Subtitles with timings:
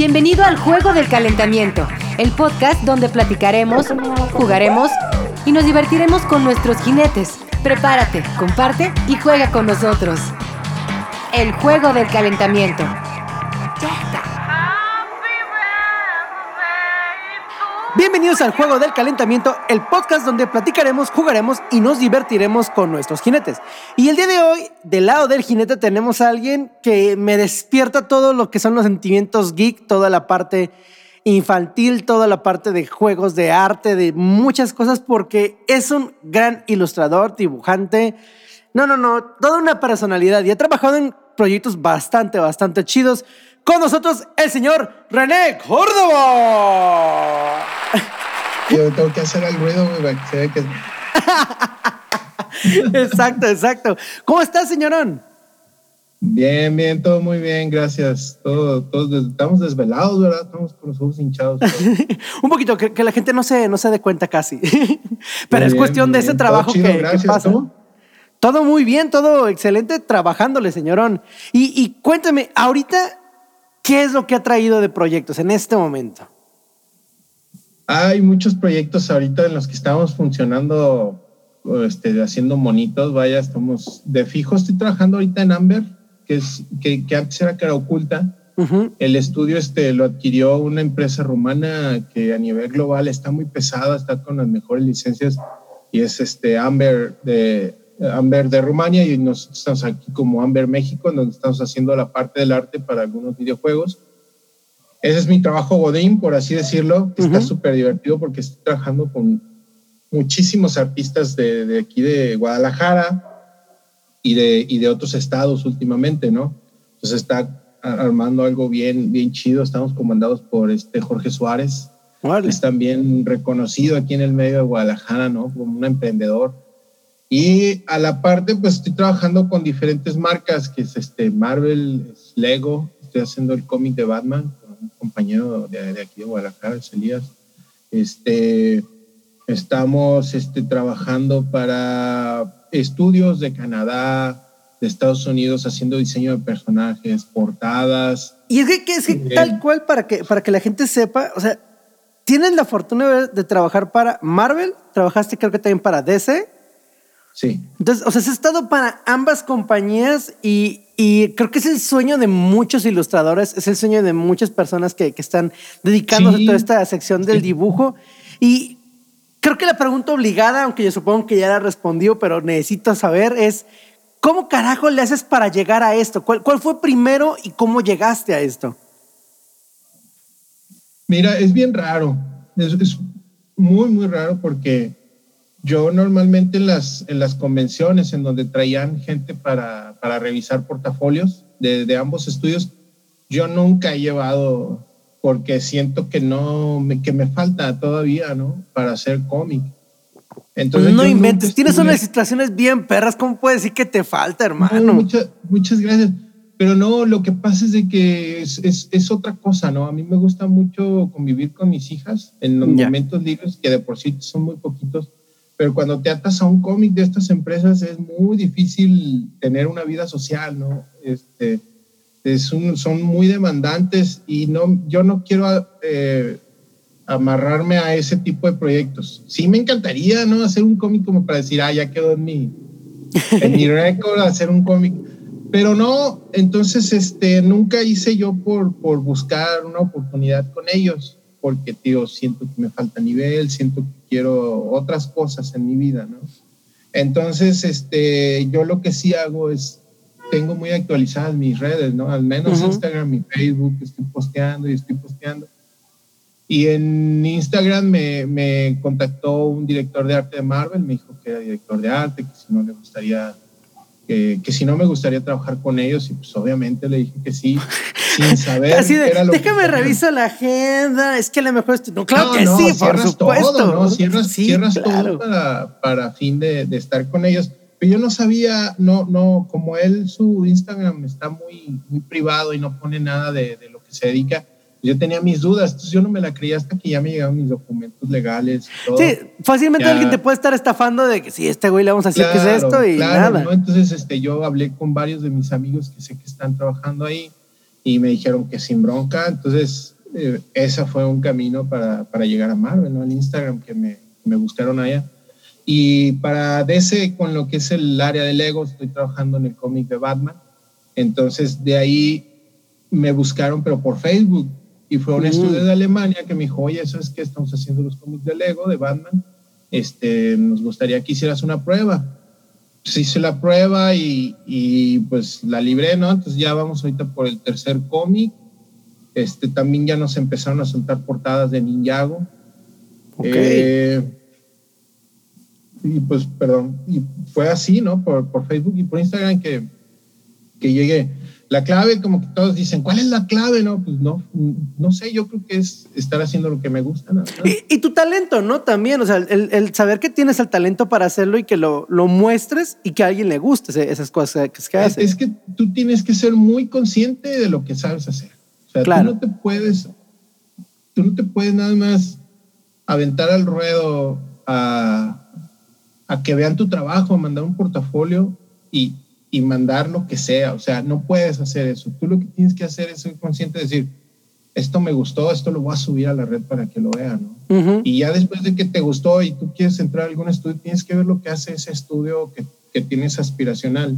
[0.00, 3.88] Bienvenido al Juego del Calentamiento, el podcast donde platicaremos,
[4.32, 4.90] jugaremos
[5.44, 7.38] y nos divertiremos con nuestros jinetes.
[7.62, 10.18] Prepárate, comparte y juega con nosotros.
[11.34, 12.82] El Juego del Calentamiento.
[18.20, 23.22] Bienvenidos al Juego del Calentamiento, el podcast donde platicaremos, jugaremos y nos divertiremos con nuestros
[23.22, 23.62] jinetes.
[23.96, 28.08] Y el día de hoy, del lado del jinete, tenemos a alguien que me despierta
[28.08, 30.70] todo lo que son los sentimientos geek, toda la parte
[31.24, 36.62] infantil, toda la parte de juegos de arte, de muchas cosas, porque es un gran
[36.66, 38.16] ilustrador, dibujante.
[38.74, 43.24] No, no, no, toda una personalidad y ha trabajado en proyectos bastante, bastante chidos.
[43.64, 47.64] Con nosotros el señor René Córdoba.
[48.70, 50.50] Yo tengo que hacer el ruido, güey, que
[52.94, 53.96] exacto, exacto.
[54.24, 55.22] ¿Cómo estás, señorón?
[56.22, 58.38] Bien, bien, todo muy bien, gracias.
[58.42, 60.42] Todo, todos estamos desvelados, ¿verdad?
[60.44, 61.60] Estamos con los ojos hinchados.
[62.42, 64.60] Un poquito, que, la gente no se, no se dé cuenta casi.
[65.48, 67.50] Pero es cuestión de ese trabajo que, gracias, pasa.
[68.38, 71.22] Todo muy bien, todo excelente trabajándole, señorón.
[71.52, 73.19] Y, y cuéntame, ahorita,
[73.90, 76.28] ¿qué es lo que ha traído de proyectos en este momento?
[77.88, 81.26] Hay muchos proyectos ahorita en los que estamos funcionando,
[81.84, 84.54] este, haciendo monitos, vaya, estamos de fijo.
[84.54, 85.82] Estoy trabajando ahorita en Amber,
[86.24, 88.36] que, es, que, que antes era cara oculta.
[88.98, 93.96] El estudio este, lo adquirió una empresa rumana que a nivel global está muy pesada,
[93.96, 95.38] está con las mejores licencias
[95.90, 101.10] y es este Amber de, Amber de Rumania y nosotros estamos aquí como Amber México,
[101.10, 103.98] en donde estamos haciendo la parte del arte para algunos videojuegos.
[105.02, 109.10] Ese es mi trabajo Godín, por así decirlo, que está súper divertido porque estoy trabajando
[109.12, 109.42] con
[110.10, 113.24] muchísimos artistas de, de, aquí de Guadalajara
[114.22, 116.54] y de, y de otros estados últimamente, ¿no?
[116.94, 119.62] Entonces está armando algo bien, bien chido.
[119.62, 121.90] Estamos comandados por este Jorge Suárez,
[122.22, 125.44] que es también reconocido aquí en el medio de Guadalajara, ¿no?
[125.44, 126.54] Como un emprendedor.
[127.32, 132.90] Y a la parte, pues estoy trabajando con diferentes marcas, que es este Marvel, Lego,
[133.00, 134.52] estoy haciendo el cómic de Batman,
[134.82, 137.22] un compañero de, aquí de Guadalajara, Elías.
[137.92, 138.84] Este,
[139.46, 144.48] estamos este, trabajando para estudios de Canadá,
[144.80, 148.34] de Estados Unidos, haciendo diseño de personajes, portadas.
[148.48, 151.40] Y es que, es que tal cual, para que, para que la gente sepa, o
[151.40, 151.60] sea,
[152.24, 156.59] tienes la fortuna de, trabajar para Marvel, trabajaste creo que también para DC.
[157.32, 157.60] Sí.
[157.78, 162.18] Entonces, o sea, has estado para ambas compañías y, y creo que es el sueño
[162.18, 165.52] de muchos ilustradores, es el sueño de muchas personas que, que están
[165.82, 167.94] dedicándose a toda esta sección del dibujo.
[168.40, 168.78] Y
[169.40, 173.34] creo que la pregunta obligada, aunque yo supongo que ya la respondió, pero necesito saber
[173.38, 173.64] es,
[174.20, 176.24] ¿cómo carajo le haces para llegar a esto?
[176.24, 178.76] ¿Cuál, cuál fue primero y cómo llegaste a esto?
[181.06, 182.16] Mira, es bien raro,
[182.56, 182.98] es, es
[183.56, 184.99] muy, muy raro porque
[185.62, 191.44] yo normalmente en las, en las convenciones en donde traían gente para, para revisar portafolios
[191.58, 192.70] de, de, ambos estudios,
[193.28, 194.86] yo nunca he llevado
[195.20, 198.64] porque siento que no, me, que me falta todavía, ¿no?
[198.72, 199.62] Para hacer cómic.
[200.54, 204.94] Entonces, no inventes, tienes unas situaciones bien perras, ¿cómo puedes decir que te falta, hermano?
[204.94, 206.10] muchas, muchas gracias.
[206.56, 209.86] Pero no, lo que pasa es de que es, es, es, otra cosa, ¿no?
[209.86, 213.78] A mí me gusta mucho convivir con mis hijas en los momentos libres, que de
[213.78, 215.10] por sí son muy poquitos
[215.60, 219.84] pero cuando te atas a un cómic de estas empresas es muy difícil tener una
[219.84, 220.86] vida social, ¿no?
[221.04, 221.60] Este,
[222.24, 226.38] es un, son muy demandantes y no, yo no quiero eh,
[227.04, 229.22] amarrarme a ese tipo de proyectos.
[229.26, 230.42] Sí me encantaría, ¿no?
[230.42, 232.54] Hacer un cómic como para decir, ah, ya quedó en mi,
[233.32, 234.94] en mi récord hacer un cómic.
[235.52, 241.72] Pero no, entonces este, nunca hice yo por, por buscar una oportunidad con ellos porque,
[241.72, 246.18] tío, siento que me falta nivel, siento que quiero otras cosas en mi vida, ¿no?
[246.92, 249.80] Entonces, este, yo lo que sí hago es,
[250.30, 252.10] tengo muy actualizadas mis redes, ¿no?
[252.10, 255.46] Al menos Instagram y Facebook, estoy posteando y estoy posteando.
[256.48, 261.30] Y en Instagram me, me, contactó un director de arte de Marvel, me dijo que
[261.30, 263.34] era director de arte, que si no le gustaría
[264.42, 267.56] que, si no me gustaría trabajar con ellos y pues obviamente le dije que sí,
[268.20, 268.74] sin saber.
[268.74, 271.94] Así de, déjame revisar la agenda, es que a lo mejor estoy...
[271.94, 273.52] No, claro que sí, por supuesto.
[273.52, 273.90] Todo, ¿no?
[273.90, 277.50] Cierras, cierras todo para, para fin de, de, estar con ellos.
[277.78, 282.58] Pero yo no sabía, no, no, como él, su Instagram está muy, muy privado y
[282.58, 284.44] no pone nada de, de lo que se dedica
[284.82, 287.36] yo tenía mis dudas, entonces yo no me la creía hasta que ya me llegaron
[287.36, 288.98] mis documentos legales y todo.
[288.98, 292.10] Sí, fácilmente alguien te puede estar estafando de que sí, este güey le vamos a
[292.10, 293.44] decir que es esto y nada.
[293.50, 297.30] Entonces este, yo hablé con varios de mis amigos que sé que están trabajando ahí
[297.84, 299.26] y me dijeron que sin bronca.
[299.28, 303.02] Entonces, eh, ese fue un camino para, para llegar a Marvel, ¿no?
[303.02, 305.04] El Instagram que me, me buscaron allá.
[305.64, 309.54] Y para DC, con lo que es el área de Lego, estoy trabajando en el
[309.54, 310.36] cómic de Batman.
[310.96, 312.26] Entonces, de ahí
[312.90, 314.48] me buscaron, pero por Facebook.
[314.88, 315.26] Y fue un mm.
[315.26, 318.34] estudio de Alemania que me dijo, oye, eso es que estamos haciendo los cómics de
[318.34, 319.24] Lego, de Batman.
[319.70, 322.19] Este, nos gustaría que hicieras una prueba.
[322.90, 326.10] Pues hice la prueba y, y, pues la libré, ¿no?
[326.10, 328.32] Entonces ya vamos ahorita por el tercer cómic.
[329.14, 332.26] Este, también ya nos empezaron a soltar portadas de Ninjago.
[333.22, 334.02] Eh,
[335.84, 337.00] y pues, perdón, y
[337.32, 338.02] fue así, ¿no?
[338.02, 339.62] Por, por Facebook y por Instagram que,
[340.58, 341.08] que llegué.
[341.50, 343.64] La clave, como que todos dicen, ¿cuál es la clave?
[343.64, 344.22] No, pues no,
[344.78, 347.12] no sé, yo creo que es estar haciendo lo que me gusta.
[347.68, 348.60] Y, tu talento, ¿no?
[348.60, 352.06] También, o sea, el, saber que tienes el talento para hacerlo y que lo, lo
[352.06, 355.04] muestres y que a alguien le guste esas cosas que, que haces.
[355.04, 358.30] Es, que tú tienes que ser muy consciente de lo que sabes hacer.
[358.68, 359.88] O sea, tú no te puedes,
[360.94, 362.20] tú no te puedes nada más
[362.86, 365.28] aventar al ruedo a,
[366.06, 368.38] a que vean tu trabajo, a mandar un portafolio
[368.70, 368.94] y
[369.30, 370.54] y mandar lo que sea.
[370.54, 371.90] O sea, no puedes hacer eso.
[371.98, 373.88] Tú lo que tienes que hacer es ser consciente de decir,
[374.54, 377.20] esto me gustó, esto lo voy a subir a la red para que lo vean.
[377.48, 377.80] ¿no?
[377.84, 380.84] Y ya después de que te gustó y tú quieres entrar a algún estudio, tienes
[380.84, 383.96] que ver lo que hace ese estudio que, que tienes aspiracional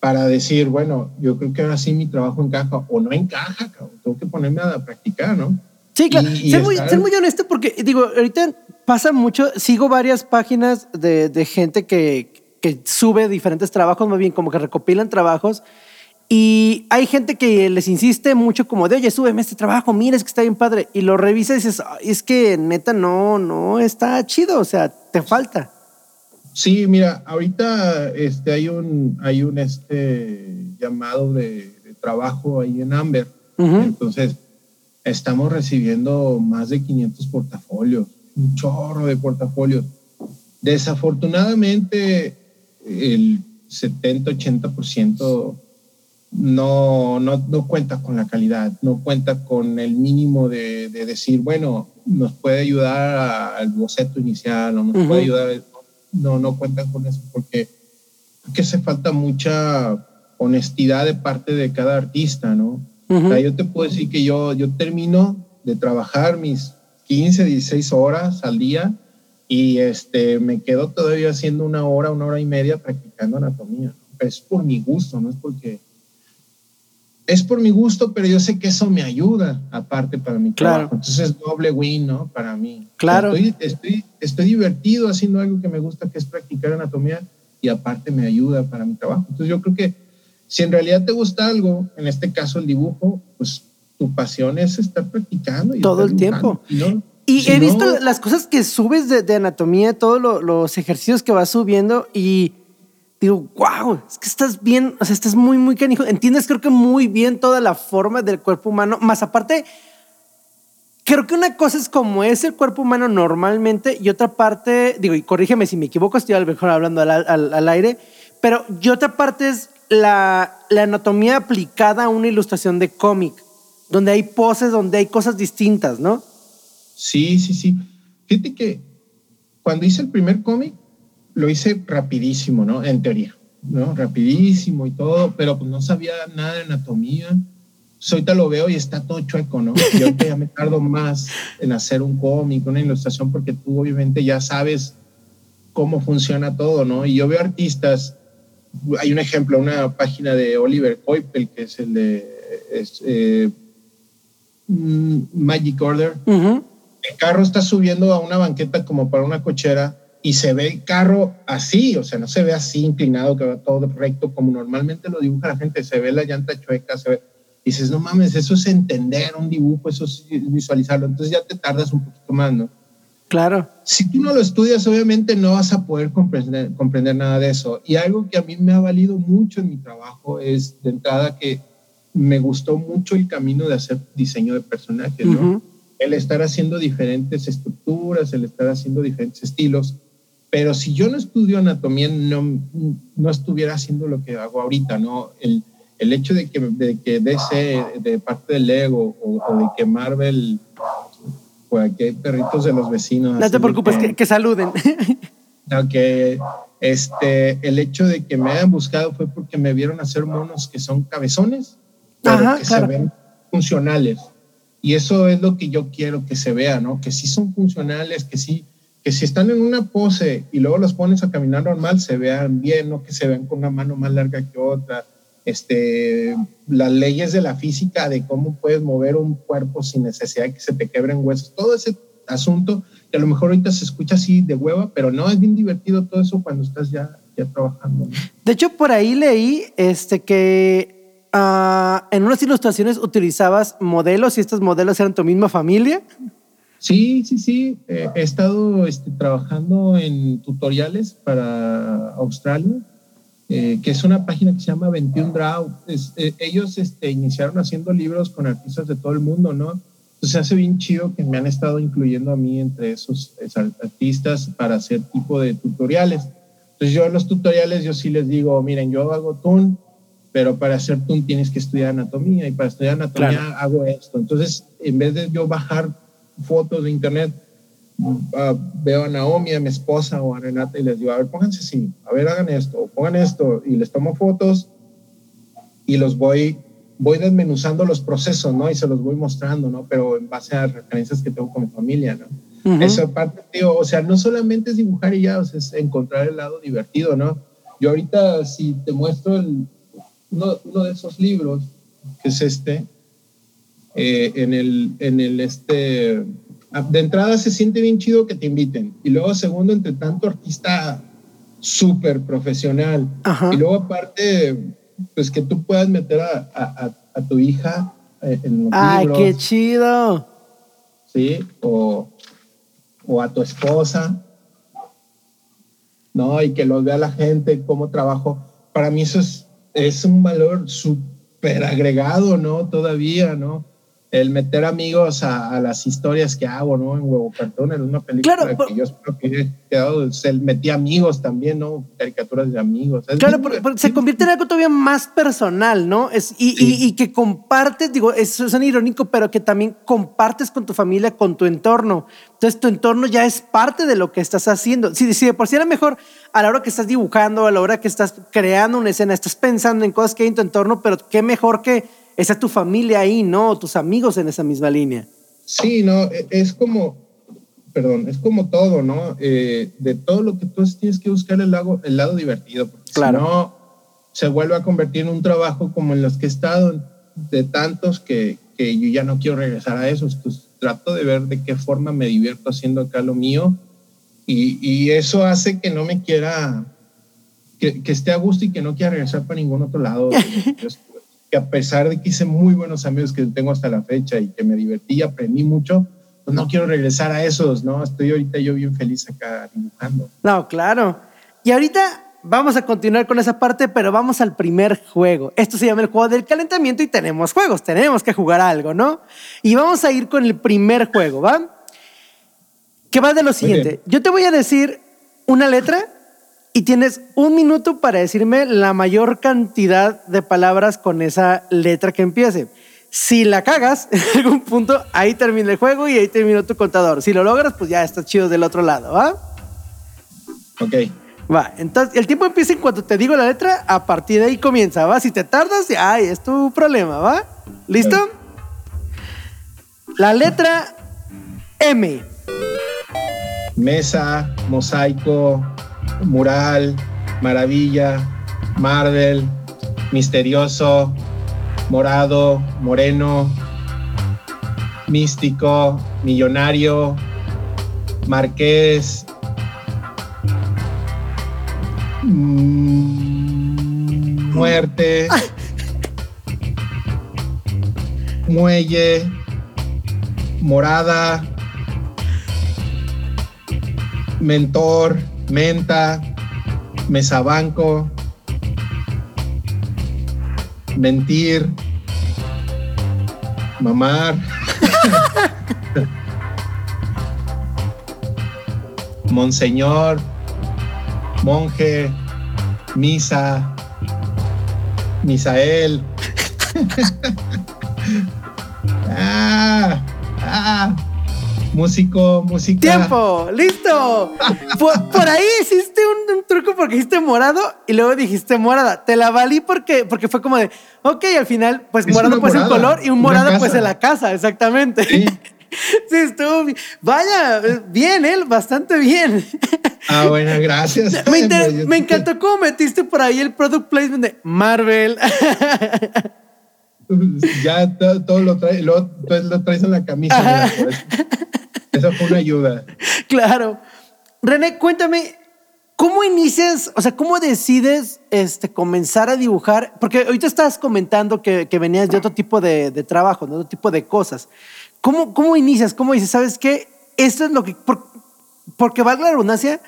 [0.00, 4.00] para decir, bueno, yo creo que ahora sí mi trabajo encaja o no encaja, cabrón.
[4.02, 5.58] tengo que ponerme a practicar, ¿no?
[5.92, 6.28] Sí, claro.
[6.34, 8.54] ser, muy, ser, muy, honesto porque, digo, ahorita
[8.86, 14.32] pasa mucho, sigo varias páginas de, de gente que, que sube diferentes trabajos, más bien
[14.32, 15.62] como que recopilan trabajos.
[16.32, 20.22] Y hay gente que les insiste mucho como de, oye, súbeme este trabajo, mira, es
[20.22, 20.88] que está bien padre.
[20.92, 25.22] Y lo revisa y dices, es que neta no, no está chido, o sea, te
[25.22, 25.72] falta.
[26.52, 33.26] Sí, mira, ahorita este, hay un, hay un este, llamado de, trabajo ahí en Amber.
[33.58, 34.36] Entonces,
[35.04, 38.06] estamos recibiendo más de 500 portafolios,
[38.36, 39.84] un chorro de portafolios.
[40.62, 42.39] Desafortunadamente,
[42.90, 45.56] el 70-80%
[46.32, 51.40] no, no, no cuenta con la calidad, no cuenta con el mínimo de, de decir,
[51.40, 55.62] bueno, nos puede ayudar al boceto inicial o nos puede ayudar.
[56.12, 57.68] No, no cuentan con eso porque,
[58.44, 60.06] porque hace falta mucha
[60.38, 62.80] honestidad de parte de cada artista, ¿no?
[63.08, 66.74] o sea, yo te puedo decir que yo, yo termino de trabajar mis
[67.08, 68.94] 15, 16 horas al día
[69.50, 73.92] y este, me quedo todavía haciendo una hora, una hora y media practicando anatomía.
[74.20, 75.80] Es por mi gusto, no es porque...
[77.26, 80.74] Es por mi gusto, pero yo sé que eso me ayuda aparte para mi claro.
[80.74, 80.94] trabajo.
[80.94, 82.28] Entonces es doble win, ¿no?
[82.28, 82.86] Para mí.
[82.94, 83.34] Claro.
[83.34, 87.20] Estoy, estoy, estoy divertido haciendo algo que me gusta, que es practicar anatomía
[87.60, 89.26] y aparte me ayuda para mi trabajo.
[89.30, 89.94] Entonces yo creo que
[90.46, 93.64] si en realidad te gusta algo, en este caso el dibujo, pues
[93.98, 95.74] tu pasión es estar practicando.
[95.74, 96.62] Y Todo el tiempo.
[96.70, 97.02] ¿no?
[97.30, 102.08] Y he visto las cosas que subes de, anatomía, todos los ejercicios que vas subiendo
[102.12, 102.54] y
[103.20, 106.04] digo, wow, es que estás bien, o sea, estás muy, muy canijo.
[106.04, 109.64] Entiendes, creo que muy bien toda la forma del cuerpo humano, más aparte,
[111.04, 115.14] creo que una cosa es como es el cuerpo humano normalmente y otra parte, digo,
[115.14, 117.96] y corrígeme si me equivoco, estoy a lo mejor hablando al, al, aire,
[118.40, 123.34] pero y otra parte es la, la anatomía aplicada a una ilustración de cómic,
[123.88, 126.24] donde hay poses, donde hay cosas distintas, ¿no?
[127.00, 127.76] Sí, sí, sí.
[128.26, 128.78] Fíjate que
[129.62, 130.74] cuando hice el primer cómic,
[131.32, 132.84] lo hice rapidísimo, ¿no?
[132.84, 133.94] En teoría, ¿no?
[133.96, 137.28] Rapidísimo y todo, pero pues no sabía nada de anatomía.
[137.96, 139.72] Pues, ahorita lo veo y está todo chueco, ¿no?
[139.98, 141.28] Yo ya me tardo más
[141.58, 144.92] en hacer un cómic, una ilustración, porque tú obviamente ya sabes
[145.72, 147.06] cómo funciona todo, ¿no?
[147.06, 148.14] Y yo veo artistas,
[148.98, 152.28] hay un ejemplo, una página de Oliver Coipel, que es el de
[153.06, 153.50] eh,
[154.68, 156.14] mm, Magic Order,
[157.08, 160.84] el carro está subiendo a una banqueta como para una cochera y se ve el
[160.84, 165.08] carro así, o sea, no se ve así inclinado, que va todo recto como normalmente
[165.08, 167.22] lo dibuja la gente, se ve la llanta chueca, se ve,
[167.64, 171.56] y dices, no mames, eso es entender un dibujo, eso es visualizarlo, entonces ya te
[171.56, 172.68] tardas un poquito más, ¿no?
[173.28, 173.68] Claro.
[173.84, 177.80] Si tú no lo estudias, obviamente no vas a poder comprender, comprender nada de eso.
[177.84, 181.38] Y algo que a mí me ha valido mucho en mi trabajo es, de entrada,
[181.38, 181.60] que
[182.12, 185.62] me gustó mucho el camino de hacer diseño de personajes, ¿no?
[186.00, 189.96] El estar haciendo diferentes estructuras, el estar haciendo diferentes estilos.
[190.50, 192.58] Pero si yo no estudio anatomía, no,
[193.14, 195.30] no estuviera haciendo lo que hago ahorita, ¿no?
[195.40, 195.62] El,
[195.98, 200.58] el hecho de que, de que DC, de parte del Lego, o, de que Marvel,
[201.68, 203.38] pues aquí hay perritos de los vecinos.
[203.38, 204.72] No te preocupes, que, que, saluden.
[205.88, 206.36] Que
[206.80, 210.80] este, el hecho de que me hayan buscado fue porque me vieron hacer monos que
[210.80, 211.78] son cabezones
[212.22, 213.12] pero que se ven
[213.50, 214.18] funcionales.
[214.82, 217.00] Y eso es lo que yo quiero que se vea, ¿no?
[217.00, 218.64] Que sí son funcionales, que sí,
[219.02, 222.60] que si están en una pose y luego los pones a caminar normal, se vean
[222.60, 225.04] bien, no que se vean con una mano más larga que otra.
[225.44, 226.36] Este,
[226.68, 230.60] las leyes de la física de cómo puedes mover un cuerpo sin necesidad de que
[230.60, 231.96] se te quebren huesos, todo ese
[232.26, 235.56] asunto que a lo mejor ahorita se escucha así de hueva, pero no, es bien
[235.56, 238.08] divertido todo eso cuando estás ya, ya trabajando.
[238.44, 240.99] De hecho, por ahí leí este, que
[241.32, 246.02] Ah, en unas ilustraciones utilizabas modelos y estos modelos eran tu misma familia.
[246.78, 247.78] Sí, sí, sí.
[247.86, 252.80] Eh, he estado este, trabajando en tutoriales para Australia,
[253.48, 255.70] eh, que es una página que se llama 21 Draw.
[255.86, 259.78] Eh, ellos este, iniciaron haciendo libros con artistas de todo el mundo, ¿no?
[260.14, 264.50] Entonces hace bien chido que me han estado incluyendo a mí entre esos, esos artistas
[264.56, 266.22] para hacer tipo de tutoriales.
[266.72, 269.76] Entonces yo en los tutoriales yo sí les digo, miren, yo hago tune
[270.32, 274.18] pero para hacer TUN tienes que estudiar anatomía y para estudiar anatomía hago esto.
[274.18, 275.90] Entonces, en vez de yo bajar
[276.44, 277.32] fotos de internet,
[278.36, 281.26] ah, veo a Naomi, a mi esposa o a Renata y les digo, a ver,
[281.26, 284.68] pónganse así, a ver, hagan esto, pongan esto y les tomo fotos
[285.84, 286.58] y los voy,
[286.98, 288.70] voy desmenuzando los procesos, ¿no?
[288.70, 289.86] Y se los voy mostrando, ¿no?
[289.88, 292.26] Pero en base a referencias que tengo con mi familia, ¿no?
[292.82, 296.28] Esa parte, tío, o sea, no solamente es dibujar y ya, o sea, es encontrar
[296.28, 297.38] el lado divertido, ¿no?
[297.80, 299.66] Yo ahorita, si te muestro el,
[300.30, 301.62] uno, de esos libros,
[302.22, 302.86] que es este,
[303.94, 306.24] eh, en, el, en el este,
[306.90, 308.94] de entrada se siente bien chido que te inviten.
[309.02, 311.02] Y luego, segundo, entre tanto artista
[311.58, 313.08] súper profesional.
[313.52, 314.56] Y luego, aparte,
[315.14, 320.26] pues que tú puedas meter a, a, tu hija eh, en los ¡Ay, qué chido!
[321.12, 322.08] Sí, o,
[323.06, 324.22] o a tu esposa,
[326.14, 326.40] ¿no?
[326.42, 328.38] Y que los vea la gente, cómo trabajo.
[328.72, 332.68] Para mí eso es es un valor súper agregado, ¿no?
[332.68, 333.69] Todavía, ¿no?
[334.10, 336.96] El meter amigos a, las historias que hago, ¿no?
[336.96, 340.70] En Huevo Cartón, en una película claro, que yo espero que haya quedado, se metí
[340.70, 341.84] amigos también, ¿no?
[341.96, 343.06] Caricaturas de amigos.
[343.18, 346.10] claro, porque, se convierte en algo todavía más personal, ¿no?
[346.10, 350.66] Es, y, y, que compartes, digo, eso es un irónico, pero que también compartes con
[350.66, 352.06] tu familia, con tu entorno.
[352.32, 354.92] Entonces tu entorno ya es parte de lo que estás haciendo.
[354.94, 355.98] Si, si de por sí era mejor
[356.32, 359.36] a la hora que estás dibujando, a la hora que estás creando una escena, estás
[359.36, 361.84] pensando en cosas que hay en tu entorno, pero qué mejor que
[362.20, 363.58] esa tu familia ahí, ¿no?
[363.58, 365.08] Tus amigos en esa misma línea.
[365.46, 366.96] Sí, no, e, es como,
[367.72, 369.16] perdón, es como todo, ¿no?
[369.18, 372.92] Eh, de todo lo que tú tienes que buscar el lado, el lado divertido, porque
[372.92, 373.18] claro.
[373.18, 373.54] si no,
[374.12, 376.84] se vuelve a convertir en un trabajo como en los que he estado,
[377.30, 381.22] de tantos que, que yo ya no quiero regresar a esos, pues trato de ver
[381.22, 383.56] de qué forma me divierto haciendo acá lo mío
[384.26, 386.66] y, y eso hace que no me quiera,
[387.58, 390.10] que, que, esté a gusto y que no quiera regresar para ningún otro lado.
[391.30, 394.28] que a pesar de que hice muy buenos amigos que tengo hasta la fecha y
[394.28, 395.86] que me divertí y aprendí mucho,
[396.24, 397.82] pues no quiero regresar a esos, ¿no?
[397.84, 400.08] Estoy ahorita yo bien feliz acá dibujando.
[400.22, 401.00] No, claro.
[401.44, 405.32] Y ahorita vamos a continuar con esa parte, pero vamos al primer juego.
[405.36, 409.00] Esto se llama el juego del calentamiento y tenemos juegos, tenemos que jugar algo, ¿no?
[409.42, 411.64] Y vamos a ir con el primer juego, ¿va?
[412.90, 413.80] Que va de lo siguiente.
[413.86, 414.80] Yo te voy a decir
[415.26, 415.86] una letra
[416.52, 422.02] y tienes un minuto para decirme la mayor cantidad de palabras con esa letra que
[422.02, 422.48] empiece.
[422.90, 427.02] Si la cagas en algún punto, ahí termina el juego y ahí terminó tu contador.
[427.02, 429.14] Si lo logras, pues ya estás chido del otro lado, ¿va?
[430.60, 430.74] Ok.
[431.32, 434.38] Va, entonces el tiempo empieza en cuanto te digo la letra, a partir de ahí
[434.38, 434.98] comienza, ¿va?
[434.98, 437.24] Si te tardas, ay, es tu problema, ¿va?
[437.68, 438.08] ¿Listo?
[439.96, 440.74] La letra
[441.60, 442.02] M.
[443.54, 445.44] Mesa, mosaico,
[446.04, 446.74] Mural,
[447.22, 448.00] Maravilla,
[448.58, 449.28] Marvel,
[449.92, 450.92] Misterioso,
[451.68, 453.30] Morado, Moreno,
[454.88, 456.96] Místico, Millonario,
[458.06, 459.06] Marqués,
[462.02, 465.08] mm, Muerte,
[468.28, 469.10] Muelle,
[470.40, 471.22] Morada,
[474.20, 474.98] Mentor,
[475.30, 476.00] menta,
[476.88, 477.88] mesabanco,
[480.76, 481.48] mentir,
[483.60, 484.14] mamar,
[489.10, 490.00] monseñor,
[491.22, 491.90] monje,
[492.74, 493.54] misa,
[495.04, 495.84] misael.
[498.88, 499.80] ah,
[500.22, 500.89] ah.
[501.52, 502.60] Músico, música.
[502.60, 503.28] ¡Tiempo!
[503.34, 504.14] ¡Listo!
[504.58, 508.84] por, ahí hiciste un, truco porque dijiste morado y luego dijiste morada.
[508.84, 510.50] Te la valí porque, porque fue como de,
[510.82, 514.12] ok, al final, pues morado pues un color y un morado pues en la casa,
[514.12, 514.84] exactamente.
[514.84, 515.06] Sí.
[515.88, 516.56] Sí, estuvo bien.
[516.80, 519.26] Vaya, bien, él, bastante bien.
[519.88, 521.04] Ah, bueno, gracias.
[521.10, 521.26] Me,
[521.66, 524.96] me encantó cómo metiste por ahí el product placement de Marvel.
[527.44, 530.46] ya todo, lo, traes, lo, lo, traes en la camisa.
[531.72, 532.64] Esa fue una ayuda.
[533.08, 533.60] Claro.
[534.22, 535.16] René, cuéntame,
[535.76, 539.74] ¿cómo inicias, o sea, cómo decides este, comenzar a dibujar?
[539.80, 543.84] Porque ahorita estás comentando que, venías de otro tipo de, trabajo, de otro tipo de
[543.84, 544.28] cosas.
[544.80, 545.72] ¿Cómo, ¿Cómo inicias?
[545.72, 546.68] ¿Cómo dices, sabes qué?
[546.96, 547.56] Esto es lo que,
[548.56, 549.60] porque valga la redundancia,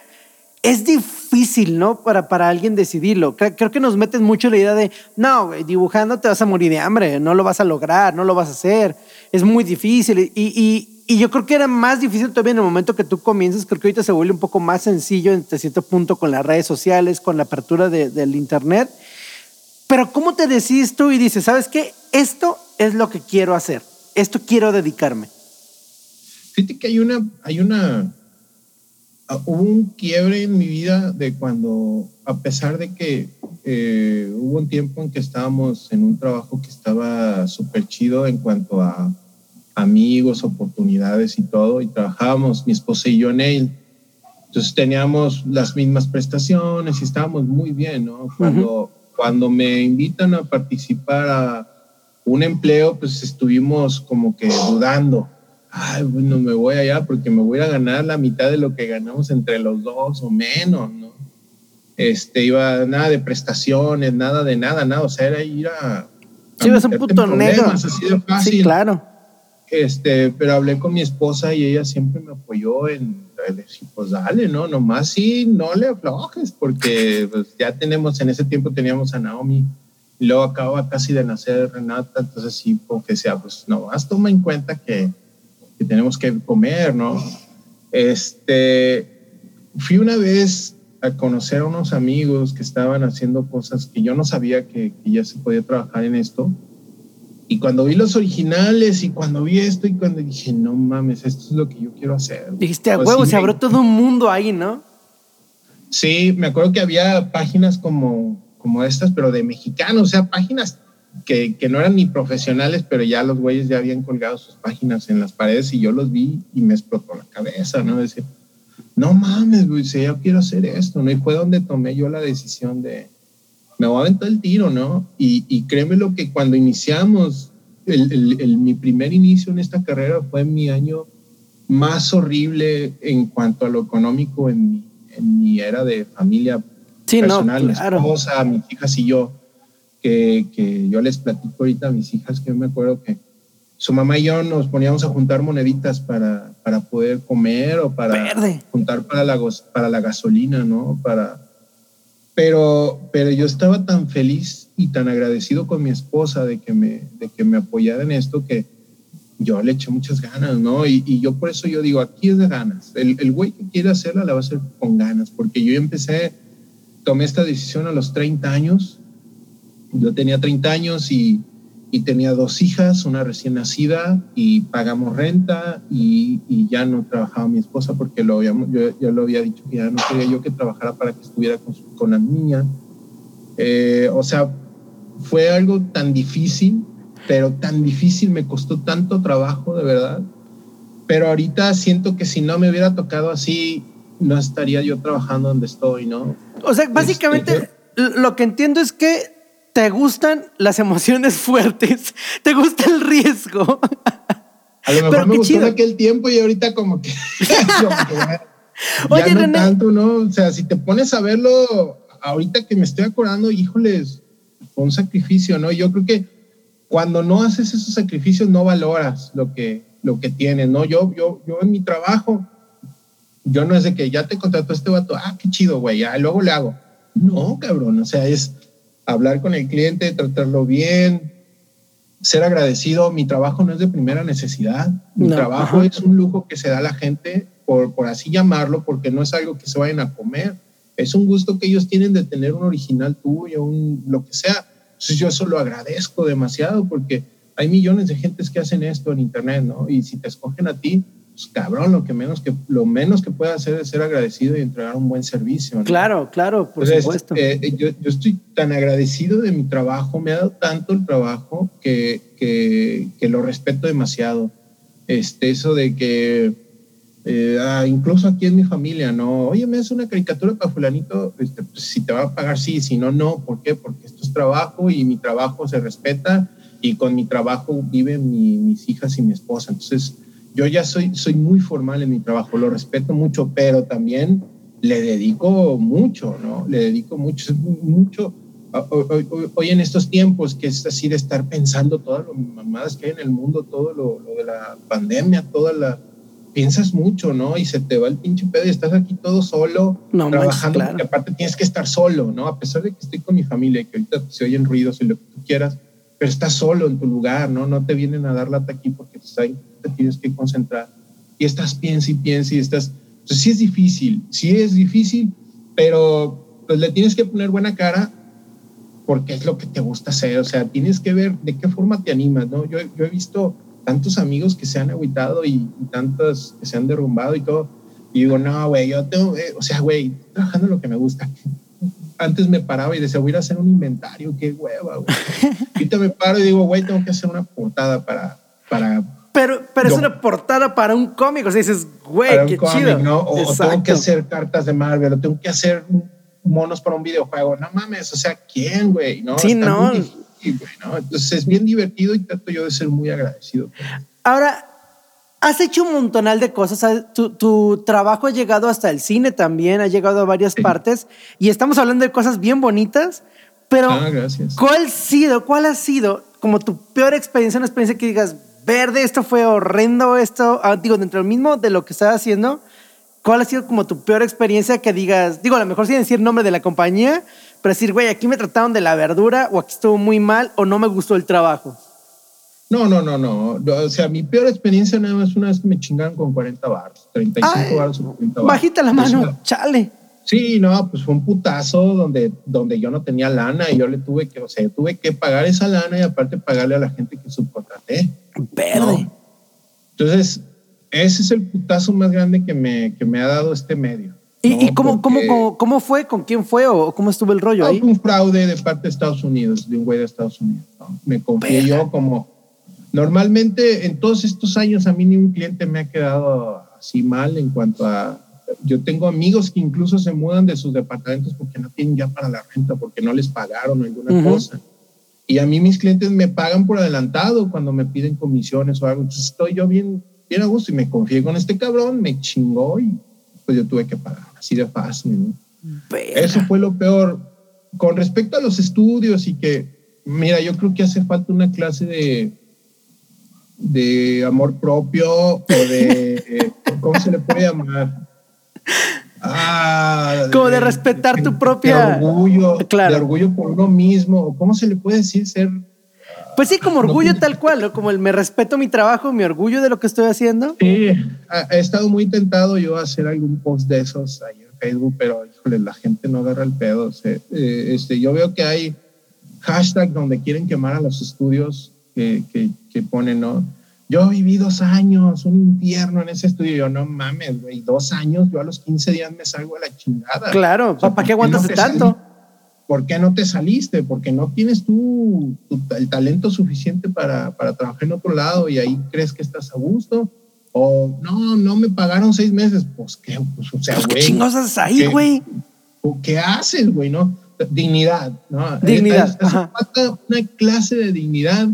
[0.63, 2.03] es difícil, ¿no?
[2.03, 3.37] Para, para alguien decidirlo.
[3.37, 6.79] Creo, que nos metes mucho la idea de, no, dibujando te vas a morir de
[6.79, 8.97] hambre, no lo vas a lograr, no lo vas a hacer,
[9.33, 10.21] es muy difícil.
[10.21, 13.21] Y, y, y yo creo que era más difícil todavía en el momento que tú
[13.21, 16.47] comienzas, creo que ahorita se vuelve un poco más sencillo en cierto punto con las
[16.47, 18.89] redes sociales, con la apertura del Internet.
[19.89, 21.93] Pero ¿cómo te decís tú y dices, sabes qué?
[22.13, 23.83] Esto es lo que quiero hacer,
[24.15, 25.29] esto quiero dedicarme.
[26.53, 28.13] Fíjate que hay una, hay una
[29.47, 33.29] hubo un quiebre en mi vida de cuando, a pesar de que
[33.65, 38.39] eh, hubo un tiempo en que estábamos en un trabajo que estaba súper chido en
[38.39, 39.13] cuanto a
[39.75, 43.71] amigos, oportunidades y todo, y trabajábamos mi esposa y yo en él.
[44.47, 48.29] Entonces teníamos las mismas prestaciones y estábamos muy bien, ¿no?
[48.37, 51.69] Cuando, cuando me invitan a participar a
[52.25, 55.29] un empleo, pues estuvimos como que dudando
[55.73, 58.87] ay, bueno, me voy allá porque me voy a ganar la mitad de lo que
[58.87, 61.13] ganamos entre los dos o menos, ¿no?
[61.97, 66.07] Este, iba nada de prestaciones, nada de nada, nada, o sea, era ir a...
[66.61, 67.67] sí, es un puto negro.
[67.67, 68.53] Así de fácil.
[68.53, 69.03] Sí, claro.
[69.71, 74.49] Este, pero hablé con mi esposa y ella siempre me apoyó en decir, pues dale,
[74.49, 74.69] ¿no?
[74.69, 79.65] Nomás sí, no le aflojes, porque pues, ya tenemos, en ese tiempo teníamos a Naomi,
[80.19, 84.31] y luego acaba casi de nacer Renata, entonces sí, porque sea, pues no, más toma
[84.31, 85.11] en cuenta que
[85.85, 87.23] tenemos que comer, ¿no?
[87.91, 89.09] Este,
[89.77, 94.25] fui una vez a conocer a unos amigos que estaban haciendo cosas que yo no
[94.25, 96.51] sabía que, ya se podía trabajar en esto.
[97.49, 101.45] Y cuando vi los originales y cuando vi esto y cuando dije, no mames, esto
[101.45, 102.57] es lo que yo quiero hacer.
[102.57, 104.83] Dijiste, a pues huevo, se abrió todo un mundo ahí, ¿no?
[105.91, 110.79] Sí, me acuerdo que había páginas como, como estas, pero de mexicanos, o sea, páginas
[111.25, 115.09] que, que, no eran ni profesionales, pero ya los güeyes ya habían colgado sus páginas
[115.11, 117.97] en las paredes y yo los vi y me explotó la cabeza, ¿no?
[117.97, 118.25] Decir,
[118.97, 121.11] no mames, güey, si yo quiero hacer esto, ¿no?
[121.11, 123.09] Y fue donde tomé yo la decisión de,
[123.79, 125.07] me voy a aventar el tiro, ¿no?
[125.19, 127.51] Y, y créeme lo que cuando iniciamos,
[127.87, 131.07] el, el, mi primer inicio en esta carrera fue mi año
[131.69, 134.85] más horrible en cuanto a lo económico en mi,
[135.17, 136.63] en mi era de familia
[137.07, 139.33] personal, mi esposa, mis hijas y yo
[140.03, 143.19] que, yo les platico ahorita a mis hijas, que yo me acuerdo que
[143.77, 148.33] su mamá y yo nos poníamos a juntar moneditas para, para poder comer o para
[148.71, 149.39] juntar para la,
[149.73, 151.01] para la gasolina, ¿no?
[151.03, 151.41] Para,
[152.35, 157.03] pero, pero yo estaba tan feliz y tan agradecido con mi esposa de que me,
[157.19, 158.67] de que me apoyara en esto que
[159.39, 160.87] yo le eché muchas ganas, ¿no?
[160.87, 162.93] Y, y yo por eso yo digo, aquí es de ganas.
[162.95, 166.33] El, el güey que quiere hacerla la va a hacer con ganas, porque yo empecé,
[167.03, 169.01] tomé esta decisión a los 30 años
[169.93, 171.41] yo tenía 30 años y,
[171.91, 177.49] y, tenía dos hijas, una recién nacida, y pagamos renta y, y ya no trabajaba
[177.49, 180.41] mi esposa porque lo habíamos, yo ya lo había dicho que ya no quería yo
[180.41, 182.65] que trabajara para que estuviera con, con la niña.
[183.59, 184.51] Eh, o sea,
[185.21, 186.85] fue algo tan difícil,
[187.29, 190.21] pero tan difícil, me costó tanto trabajo, de verdad.
[191.07, 193.85] Pero ahorita siento que si no me hubiera tocado así,
[194.19, 196.35] no estaría yo trabajando donde estoy, ¿no?
[196.65, 199.42] O sea, básicamente este, lo que entiendo es que
[199.73, 203.81] te gustan las emociones fuertes, te gusta el riesgo.
[204.85, 207.11] A lo mejor me gustó en aquel tiempo y ahorita como que,
[209.11, 210.17] Oye, no tanto, ¿no?
[210.17, 214.23] O sea, si te pones a verlo ahorita que me estoy acordando, híjoles,
[214.75, 215.71] fue un sacrificio, ¿no?
[215.71, 216.25] Yo creo que
[216.89, 220.85] cuando no haces esos sacrificios no valoras lo que, lo que tienes, ¿no?
[220.85, 222.47] Yo, yo, yo en mi trabajo,
[223.45, 226.17] yo no es de que ya te contrató este vato, ah, qué chido, güey, ya
[226.19, 226.75] luego le hago.
[227.15, 228.55] No, cabrón, o sea, es
[229.07, 231.33] hablar con el cliente, tratarlo bien,
[232.21, 233.11] ser agradecido.
[233.13, 234.93] Mi trabajo no es de primera necesidad.
[235.15, 238.85] Mi trabajo es un lujo que se da a la gente, por, por así llamarlo,
[238.85, 240.57] porque no es algo que se vayan a comer.
[240.97, 244.67] Es un gusto que ellos tienen de tener un original tuyo, un, lo que sea.
[244.93, 247.25] Entonces yo eso lo agradezco demasiado porque
[247.57, 249.89] hay millones de gentes que hacen esto en Internet, ¿no?
[249.89, 253.31] Y si te escogen a ti, pues, cabrón, lo que menos que lo menos que
[253.31, 255.83] puede hacer es ser agradecido y entregar un buen servicio.
[255.85, 257.35] Claro, claro, por supuesto.
[257.37, 261.71] Eh, yo, yo, estoy tan agradecido de mi trabajo, me ha dado tanto el trabajo
[261.81, 264.51] que, que, que lo respeto demasiado.
[265.09, 266.55] Este, eso de que
[267.25, 269.49] eh, ah, incluso aquí en mi familia, ¿no?
[269.49, 272.81] Oye, me hace una caricatura para fulanito, este, pues, si te va a pagar, sí,
[272.81, 273.39] si no, no.
[273.39, 273.75] ¿Por qué?
[273.75, 278.89] Porque esto es trabajo y mi trabajo se respeta y con mi trabajo viven mis
[278.89, 279.71] hijas y mi esposa.
[279.71, 280.17] Entonces,
[280.55, 284.43] yo ya soy, soy muy formal en mi trabajo, lo respeto mucho, pero también
[284.81, 286.67] le dedico mucho, ¿no?
[286.69, 288.35] Le dedico mucho, mucho.
[289.55, 293.13] Hoy, en estos tiempos, que es así de estar pensando todas las mamadas que hay
[293.13, 295.99] en el mundo, todo lo, lo de la pandemia, toda la
[296.53, 297.57] piensas mucho, ¿no?
[297.57, 301.33] Y se te va el pinche pedo y estás aquí todo solo, trabajando, porque aparte
[301.33, 302.47] tienes que estar solo, ¿no?
[302.47, 305.17] A pesar de que estoy con mi familia, que ahorita se oyen ruidos y lo
[305.17, 305.79] que tú quieras,
[306.23, 307.67] pero estás solo en tu lugar, ¿no?
[307.67, 310.89] No te vienen a dar lata aquí porque ahí te tienes que concentrar.
[311.37, 312.93] Y estás piensa y piensa y estás...
[313.23, 315.33] Entonces sí es difícil, sí es difícil,
[315.75, 318.13] pero pues le tienes que poner buena cara
[319.05, 322.05] porque es lo que te gusta hacer, o sea, tienes que ver de qué forma
[322.05, 322.67] te animas, ¿no?
[322.67, 326.87] Yo, yo he visto tantos amigos que se han agüitado y, tantos que se han
[326.87, 327.69] derrumbado y todo.
[328.13, 331.29] Y digo, no, güey, yo tengo, eh, o sea, güey, trabajando lo que me gusta.
[332.25, 335.17] Antes me paraba y decía, voy a ir a hacer un inventario, qué hueva, güey.
[335.75, 338.39] Ahorita me paro y digo, güey, tengo que hacer una portada para...
[338.69, 342.99] para pero, pero es una portada para un cómic, o sea, dices, güey, qué chido.
[342.99, 343.21] ¿no?
[343.21, 345.85] O, tengo que hacer cartas de Marvel, o tengo que hacer
[346.45, 347.57] monos para un videojuego.
[347.57, 349.23] No mames, o sea, ¿quién, güey?
[349.23, 349.39] ¿No?
[349.39, 349.93] Sí, no.
[350.45, 353.71] Entonces es bien divertido y trato yo de ser muy agradecido.
[354.23, 354.72] Ahora,
[355.43, 357.13] has hecho un montonal de cosas.
[357.13, 361.77] Tu, trabajo ha llegado hasta el cine también, ha llegado a varias partes y estamos
[361.79, 363.25] hablando de cosas bien bonitas.
[363.69, 364.09] Pero, ah,
[364.59, 369.03] ¿cuál, ha sido, ¿cuál ha sido como tu peor experiencia, una experiencia que digas, verde,
[369.03, 372.61] esto fue horrendo, esto, ah, digo, dentro del mismo de lo que estás haciendo,
[373.23, 376.21] ¿cuál ha sido como tu peor experiencia que digas, digo, a lo mejor sin decir
[376.21, 377.23] nombre de la compañía,
[377.63, 380.67] pero decir, güey, aquí me trataron de la verdura o aquí estuvo muy mal o
[380.67, 381.79] no me gustó el trabajo.
[382.73, 383.61] No, no, no, no.
[383.85, 387.07] O sea, mi peor experiencia nada más una vez que me chingaron con 40 baros,
[387.13, 388.49] 35 baros o 40 baros.
[388.49, 389.91] Bajita la mano, chale.
[390.25, 393.99] Sí, no, pues fue un putazo donde, donde yo no tenía lana y yo le
[393.99, 397.19] tuve que, o sea, tuve que pagar esa lana y aparte pagarle a la gente
[397.19, 398.09] que subcontraté.
[398.53, 399.07] Verde.
[399.91, 400.41] Entonces,
[400.91, 404.15] ese es el putazo más grande que me, que me ha dado este medio.
[404.41, 406.07] ¿Y, cómo, cómo, cómo, fue?
[406.07, 406.67] ¿Con quién fue?
[406.67, 407.81] ¿O cómo estuvo el rollo ahí?
[407.83, 410.65] Un fraude de parte de Estados Unidos, de un güey de Estados Unidos.
[411.05, 412.33] Me confié yo como...
[412.93, 417.39] Normalmente en todos estos años a mí ni un cliente me ha quedado así mal
[417.39, 418.21] en cuanto a...
[418.65, 422.29] Yo tengo amigos que incluso se mudan de sus departamentos porque no tienen ya para
[422.29, 424.61] la renta, porque no les pagaron alguna cosa.
[425.27, 429.03] Y a mí mis clientes me pagan por adelantado cuando me piden comisiones o algo.
[429.03, 432.79] Entonces estoy yo bien, bien a gusto y me confié con este cabrón, me chingó
[432.79, 432.93] y
[433.47, 435.33] pues yo tuve que pagar, así de fácil.
[436.15, 437.19] Eso fue lo peor.
[437.79, 439.67] Con respecto a los estudios y que,
[440.05, 442.33] mira, yo creo que hace falta una clase de,
[443.63, 448.09] de amor propio o de, ¿cómo se le puede llamar?
[449.21, 451.99] Ah, Como de, respetar tu propia...
[452.01, 452.95] orgullo, claro.
[452.95, 455.49] de orgullo por uno mismo, ¿cómo se le puede decir ser
[456.37, 457.73] pues sí, como orgullo tal cual, ¿no?
[457.73, 460.57] Como el me respeto mi trabajo, mi orgullo de lo que estoy haciendo.
[460.59, 460.89] Sí,
[461.51, 465.27] he estado muy tentado yo a hacer algún post de esos ahí en Facebook, pero
[465.27, 466.91] híjole, la gente no agarra el pedo.
[467.05, 468.75] Eh, este, yo veo que hay
[469.41, 472.23] hashtag donde quieren quemar a los estudios que,
[472.73, 473.45] que, ponen, ¿no?
[473.89, 476.57] Yo viví dos años, un infierno en ese estudio.
[476.57, 479.77] Yo, no mames, güey, dos años, yo a los 15 días me salgo a la
[479.77, 480.31] chingada.
[480.31, 481.97] Claro, ¿para qué aguantas tanto?
[482.73, 483.83] ¿por qué no te saliste?
[483.83, 485.37] Porque no tienes tú,
[485.77, 489.59] el talento suficiente para, para, trabajar en otro lado y ahí crees que estás a
[489.59, 490.09] gusto.
[490.53, 492.65] O no, no me pagaron seis meses.
[492.75, 494.07] Pues qué, pues, o sea, pues, güey.
[494.07, 495.23] ¿Qué haces ahí, güey?
[496.03, 496.89] ¿Qué haces, güey?
[496.89, 497.15] ¿No?
[497.51, 498.59] Dignidad, ¿no?
[498.61, 499.19] Dignidad.
[499.21, 501.49] falta una clase de dignidad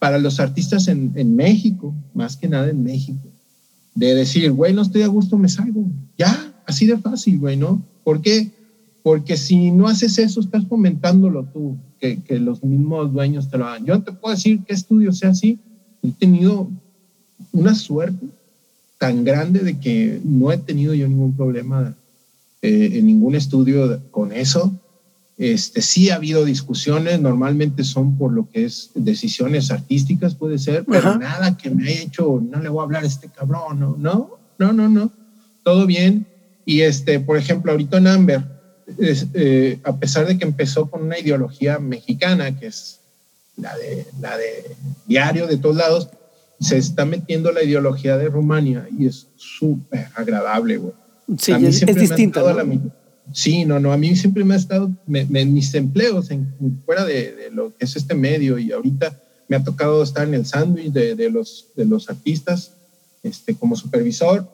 [0.00, 3.28] para los artistas en, en México, más que nada en México.
[3.94, 5.84] De decir, güey, no estoy a gusto, me salgo.
[6.18, 7.80] Ya, así de fácil, güey, ¿no?
[8.02, 8.50] ¿Por qué?
[9.02, 13.66] Porque si no haces eso, estás fomentándolo tú, que, que, los mismos dueños te lo
[13.66, 13.84] hagan.
[13.84, 15.60] Yo te puedo decir qué estudio sea así.
[16.02, 16.68] He tenido
[17.52, 18.26] una suerte
[18.98, 21.94] tan grande de que no he tenido yo ningún problema
[22.62, 24.74] eh, en ningún estudio con eso.
[25.40, 30.84] Este, sí ha habido discusiones, normalmente son por lo que es decisiones artísticas, puede ser,
[30.84, 33.96] pero nada que me haya hecho, no le voy a hablar a este cabrón, no,
[33.96, 35.10] no, no, no, no,
[35.62, 36.26] todo bien.
[36.66, 38.44] Y este, por ejemplo, ahorita en Amber,
[38.98, 43.00] eh, a pesar de que empezó con una ideología mexicana, que es
[43.56, 44.76] la de, la de
[45.06, 46.10] diario de todos lados,
[46.60, 50.92] se está metiendo la ideología de Rumania y es súper agradable, güey.
[51.38, 52.44] Sí, es, distinto.
[53.32, 56.52] Sí, no, no, a mí siempre me ha estado, en mis empleos en,
[56.84, 60.46] fuera de, lo que es este medio y ahorita me ha tocado estar en el
[60.46, 62.72] sándwich de, los, de los artistas
[63.22, 64.48] este, como supervisor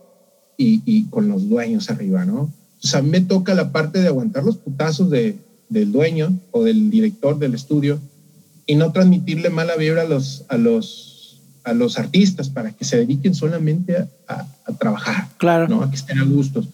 [0.57, 2.53] y, y, con los dueños arriba, ¿no?
[2.83, 5.37] O sea, a mí me toca la parte de aguantar los putazos de,
[5.69, 8.01] del dueño o del director del estudio
[8.67, 12.97] y no transmitirle mala vibra a los, a los, a los artistas para que se
[12.97, 14.09] dediquen solamente a,
[14.67, 15.69] a trabajar, claro.
[15.69, 15.83] ¿no?
[15.83, 16.69] A que estén a gustos.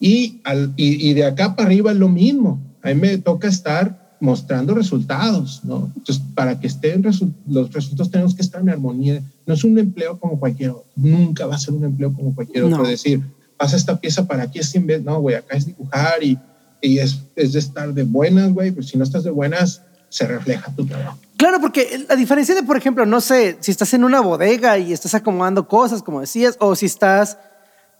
[0.00, 2.60] Y, al, y, de acá para arriba es lo mismo.
[2.82, 5.92] A mí me toca estar mostrando resultados, ¿no?
[5.96, 7.02] Entonces, para que estén
[7.46, 9.22] los resultados tenemos que estar en armonía.
[9.46, 10.86] No es un empleo como cualquier otro.
[10.96, 12.86] Nunca va a ser un empleo como cualquier otro.
[12.86, 13.22] Decir,
[13.56, 15.02] pasa esta pieza para aquí, es vez.
[15.02, 16.38] No, güey, acá es dibujar y,
[16.80, 18.70] y es, es, de estar de buenas, güey.
[18.70, 21.18] Pues si no estás de buenas, se refleja tu trabajo.
[21.36, 24.92] Claro, porque a diferencia de, por ejemplo, no sé, si estás en una bodega y
[24.92, 27.38] estás acomodando cosas, como decías, o si estás,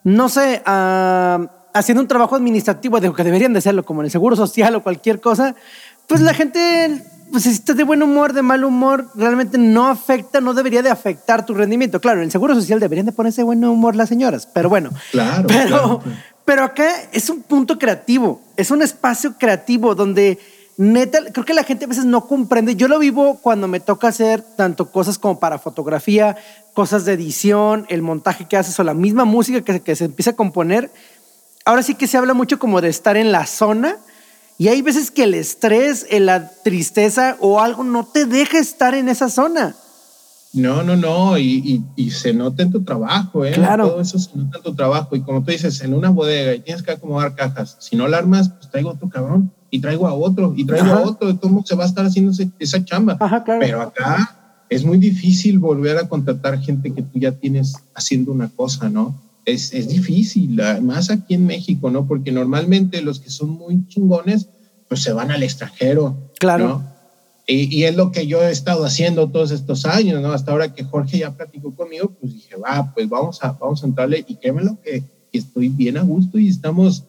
[0.03, 1.47] no sé, uh,
[1.79, 4.83] haciendo un trabajo administrativo de que deberían de hacerlo, como en el seguro social o
[4.83, 5.55] cualquier cosa,
[6.07, 10.41] pues la gente, pues si estás de buen humor, de mal humor, realmente no afecta,
[10.41, 12.01] no debería de afectar tu rendimiento.
[12.01, 14.91] Claro, en el seguro social deberían de ponerse de buen humor las señoras, pero bueno.
[15.13, 15.47] Claro.
[15.47, 16.03] Pero,
[16.45, 20.39] pero acá es un punto creativo, es un espacio creativo donde
[20.79, 22.77] neta, creo que la gente a veces no comprende.
[22.77, 26.37] Yo lo vivo cuando me toca hacer tanto cosas como para fotografía,
[26.73, 30.31] cosas de edición, el montaje que haces o la misma música que, que se empieza
[30.31, 30.91] a componer
[31.69, 33.97] ahora sí que se habla mucho como de estar en la zona
[34.57, 39.11] y hay veces que el estrés, la tristeza o algo no te deja estar en
[39.11, 39.77] esa zona.
[40.55, 43.53] No, no, no, y, se nota en tu trabajo, ¿eh?
[43.53, 43.87] Claro.
[43.87, 45.15] Todo eso se nota en tu trabajo.
[45.15, 48.17] Y como tú dices, en una bodega y tienes que acomodar cajas, si no la
[48.17, 51.77] armas, pues traigo otro cabrón y traigo a otro y traigo a otro, ¿cómo se
[51.77, 53.19] va a estar haciendo esa chamba?
[53.21, 53.61] Ajá, claro.
[53.61, 58.49] Pero acá es muy difícil volver a contratar gente que tú ya tienes haciendo una
[58.49, 59.28] cosa, ¿no?
[59.49, 62.07] Es, es difícil, más aquí en México, ¿no?
[62.07, 64.49] Porque normalmente los que son muy chingones,
[64.89, 66.17] pues se van al extranjero.
[66.39, 66.83] Claro.
[67.47, 70.33] Y, y, es lo que yo he estado haciendo todos estos años, ¿no?
[70.33, 73.87] Hasta ahora que Jorge ya platicó conmigo, pues dije, va, pues vamos a, vamos a
[73.87, 77.05] entrarle y créemelo que, que estoy bien a gusto y estamos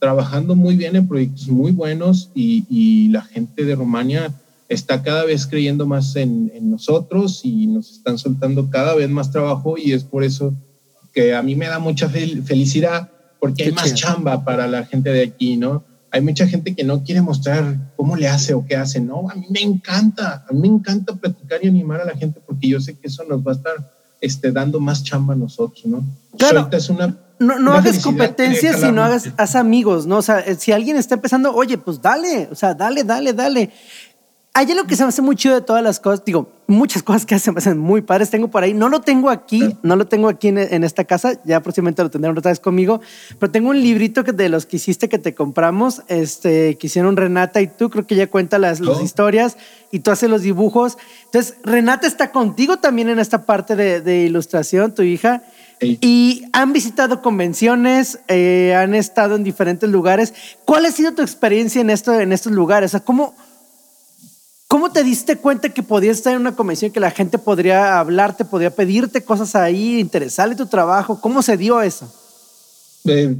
[0.00, 4.34] trabajando muy bien en proyectos muy buenos y, y la gente de Rumania
[4.68, 9.30] está cada vez creyendo más en, en, nosotros y nos están soltando cada vez más
[9.30, 10.52] trabajo y es por eso
[11.14, 15.22] que a mí me da mucha felicidad porque hay más chamba para la gente de
[15.22, 15.84] aquí, ¿no?
[16.10, 19.28] Hay mucha gente que no quiere mostrar cómo le hace o qué hace, ¿no?
[19.30, 22.68] A mí me encanta, a mí me encanta platicar y animar a la gente porque
[22.68, 26.04] yo sé que eso nos va a estar este, dando más chamba a nosotros, ¿no?
[26.38, 26.68] Claro.
[26.72, 30.18] es una, no, no hagas competencias, sino hagas haz amigos, ¿no?
[30.18, 33.70] O sea, si alguien está empezando, oye, pues dale, o sea, dale, dale, dale.
[34.56, 37.26] Hay algo que se me hace muy chido de todas las cosas, digo, muchas cosas
[37.26, 38.30] que se me hacen muy padres.
[38.30, 41.60] Tengo por ahí, no lo tengo aquí, no lo tengo aquí en, esta casa, ya
[41.60, 43.00] próximamente lo tendrán otra vez conmigo,
[43.40, 47.16] pero tengo un librito que de los que hiciste que te compramos, este, que hicieron
[47.16, 49.02] Renata y tú, creo que ella cuenta las, las oh.
[49.02, 49.56] historias
[49.90, 50.98] y tú haces los dibujos.
[51.24, 55.42] Entonces, Renata está contigo también en esta parte de, ilustración, tu hija.
[55.80, 60.32] Y han visitado convenciones, eh, han estado en diferentes lugares.
[60.64, 62.90] ¿Cuál ha sido tu experiencia en, esto, en estos lugares?
[62.90, 63.34] O sea, ¿cómo,
[64.74, 68.44] ¿Cómo te diste cuenta que podías estar en una convención que la gente podría hablarte,
[68.44, 71.20] podría pedirte cosas ahí, interesarle tu trabajo?
[71.20, 72.12] ¿Cómo se dio eso?
[73.04, 73.36] Eh,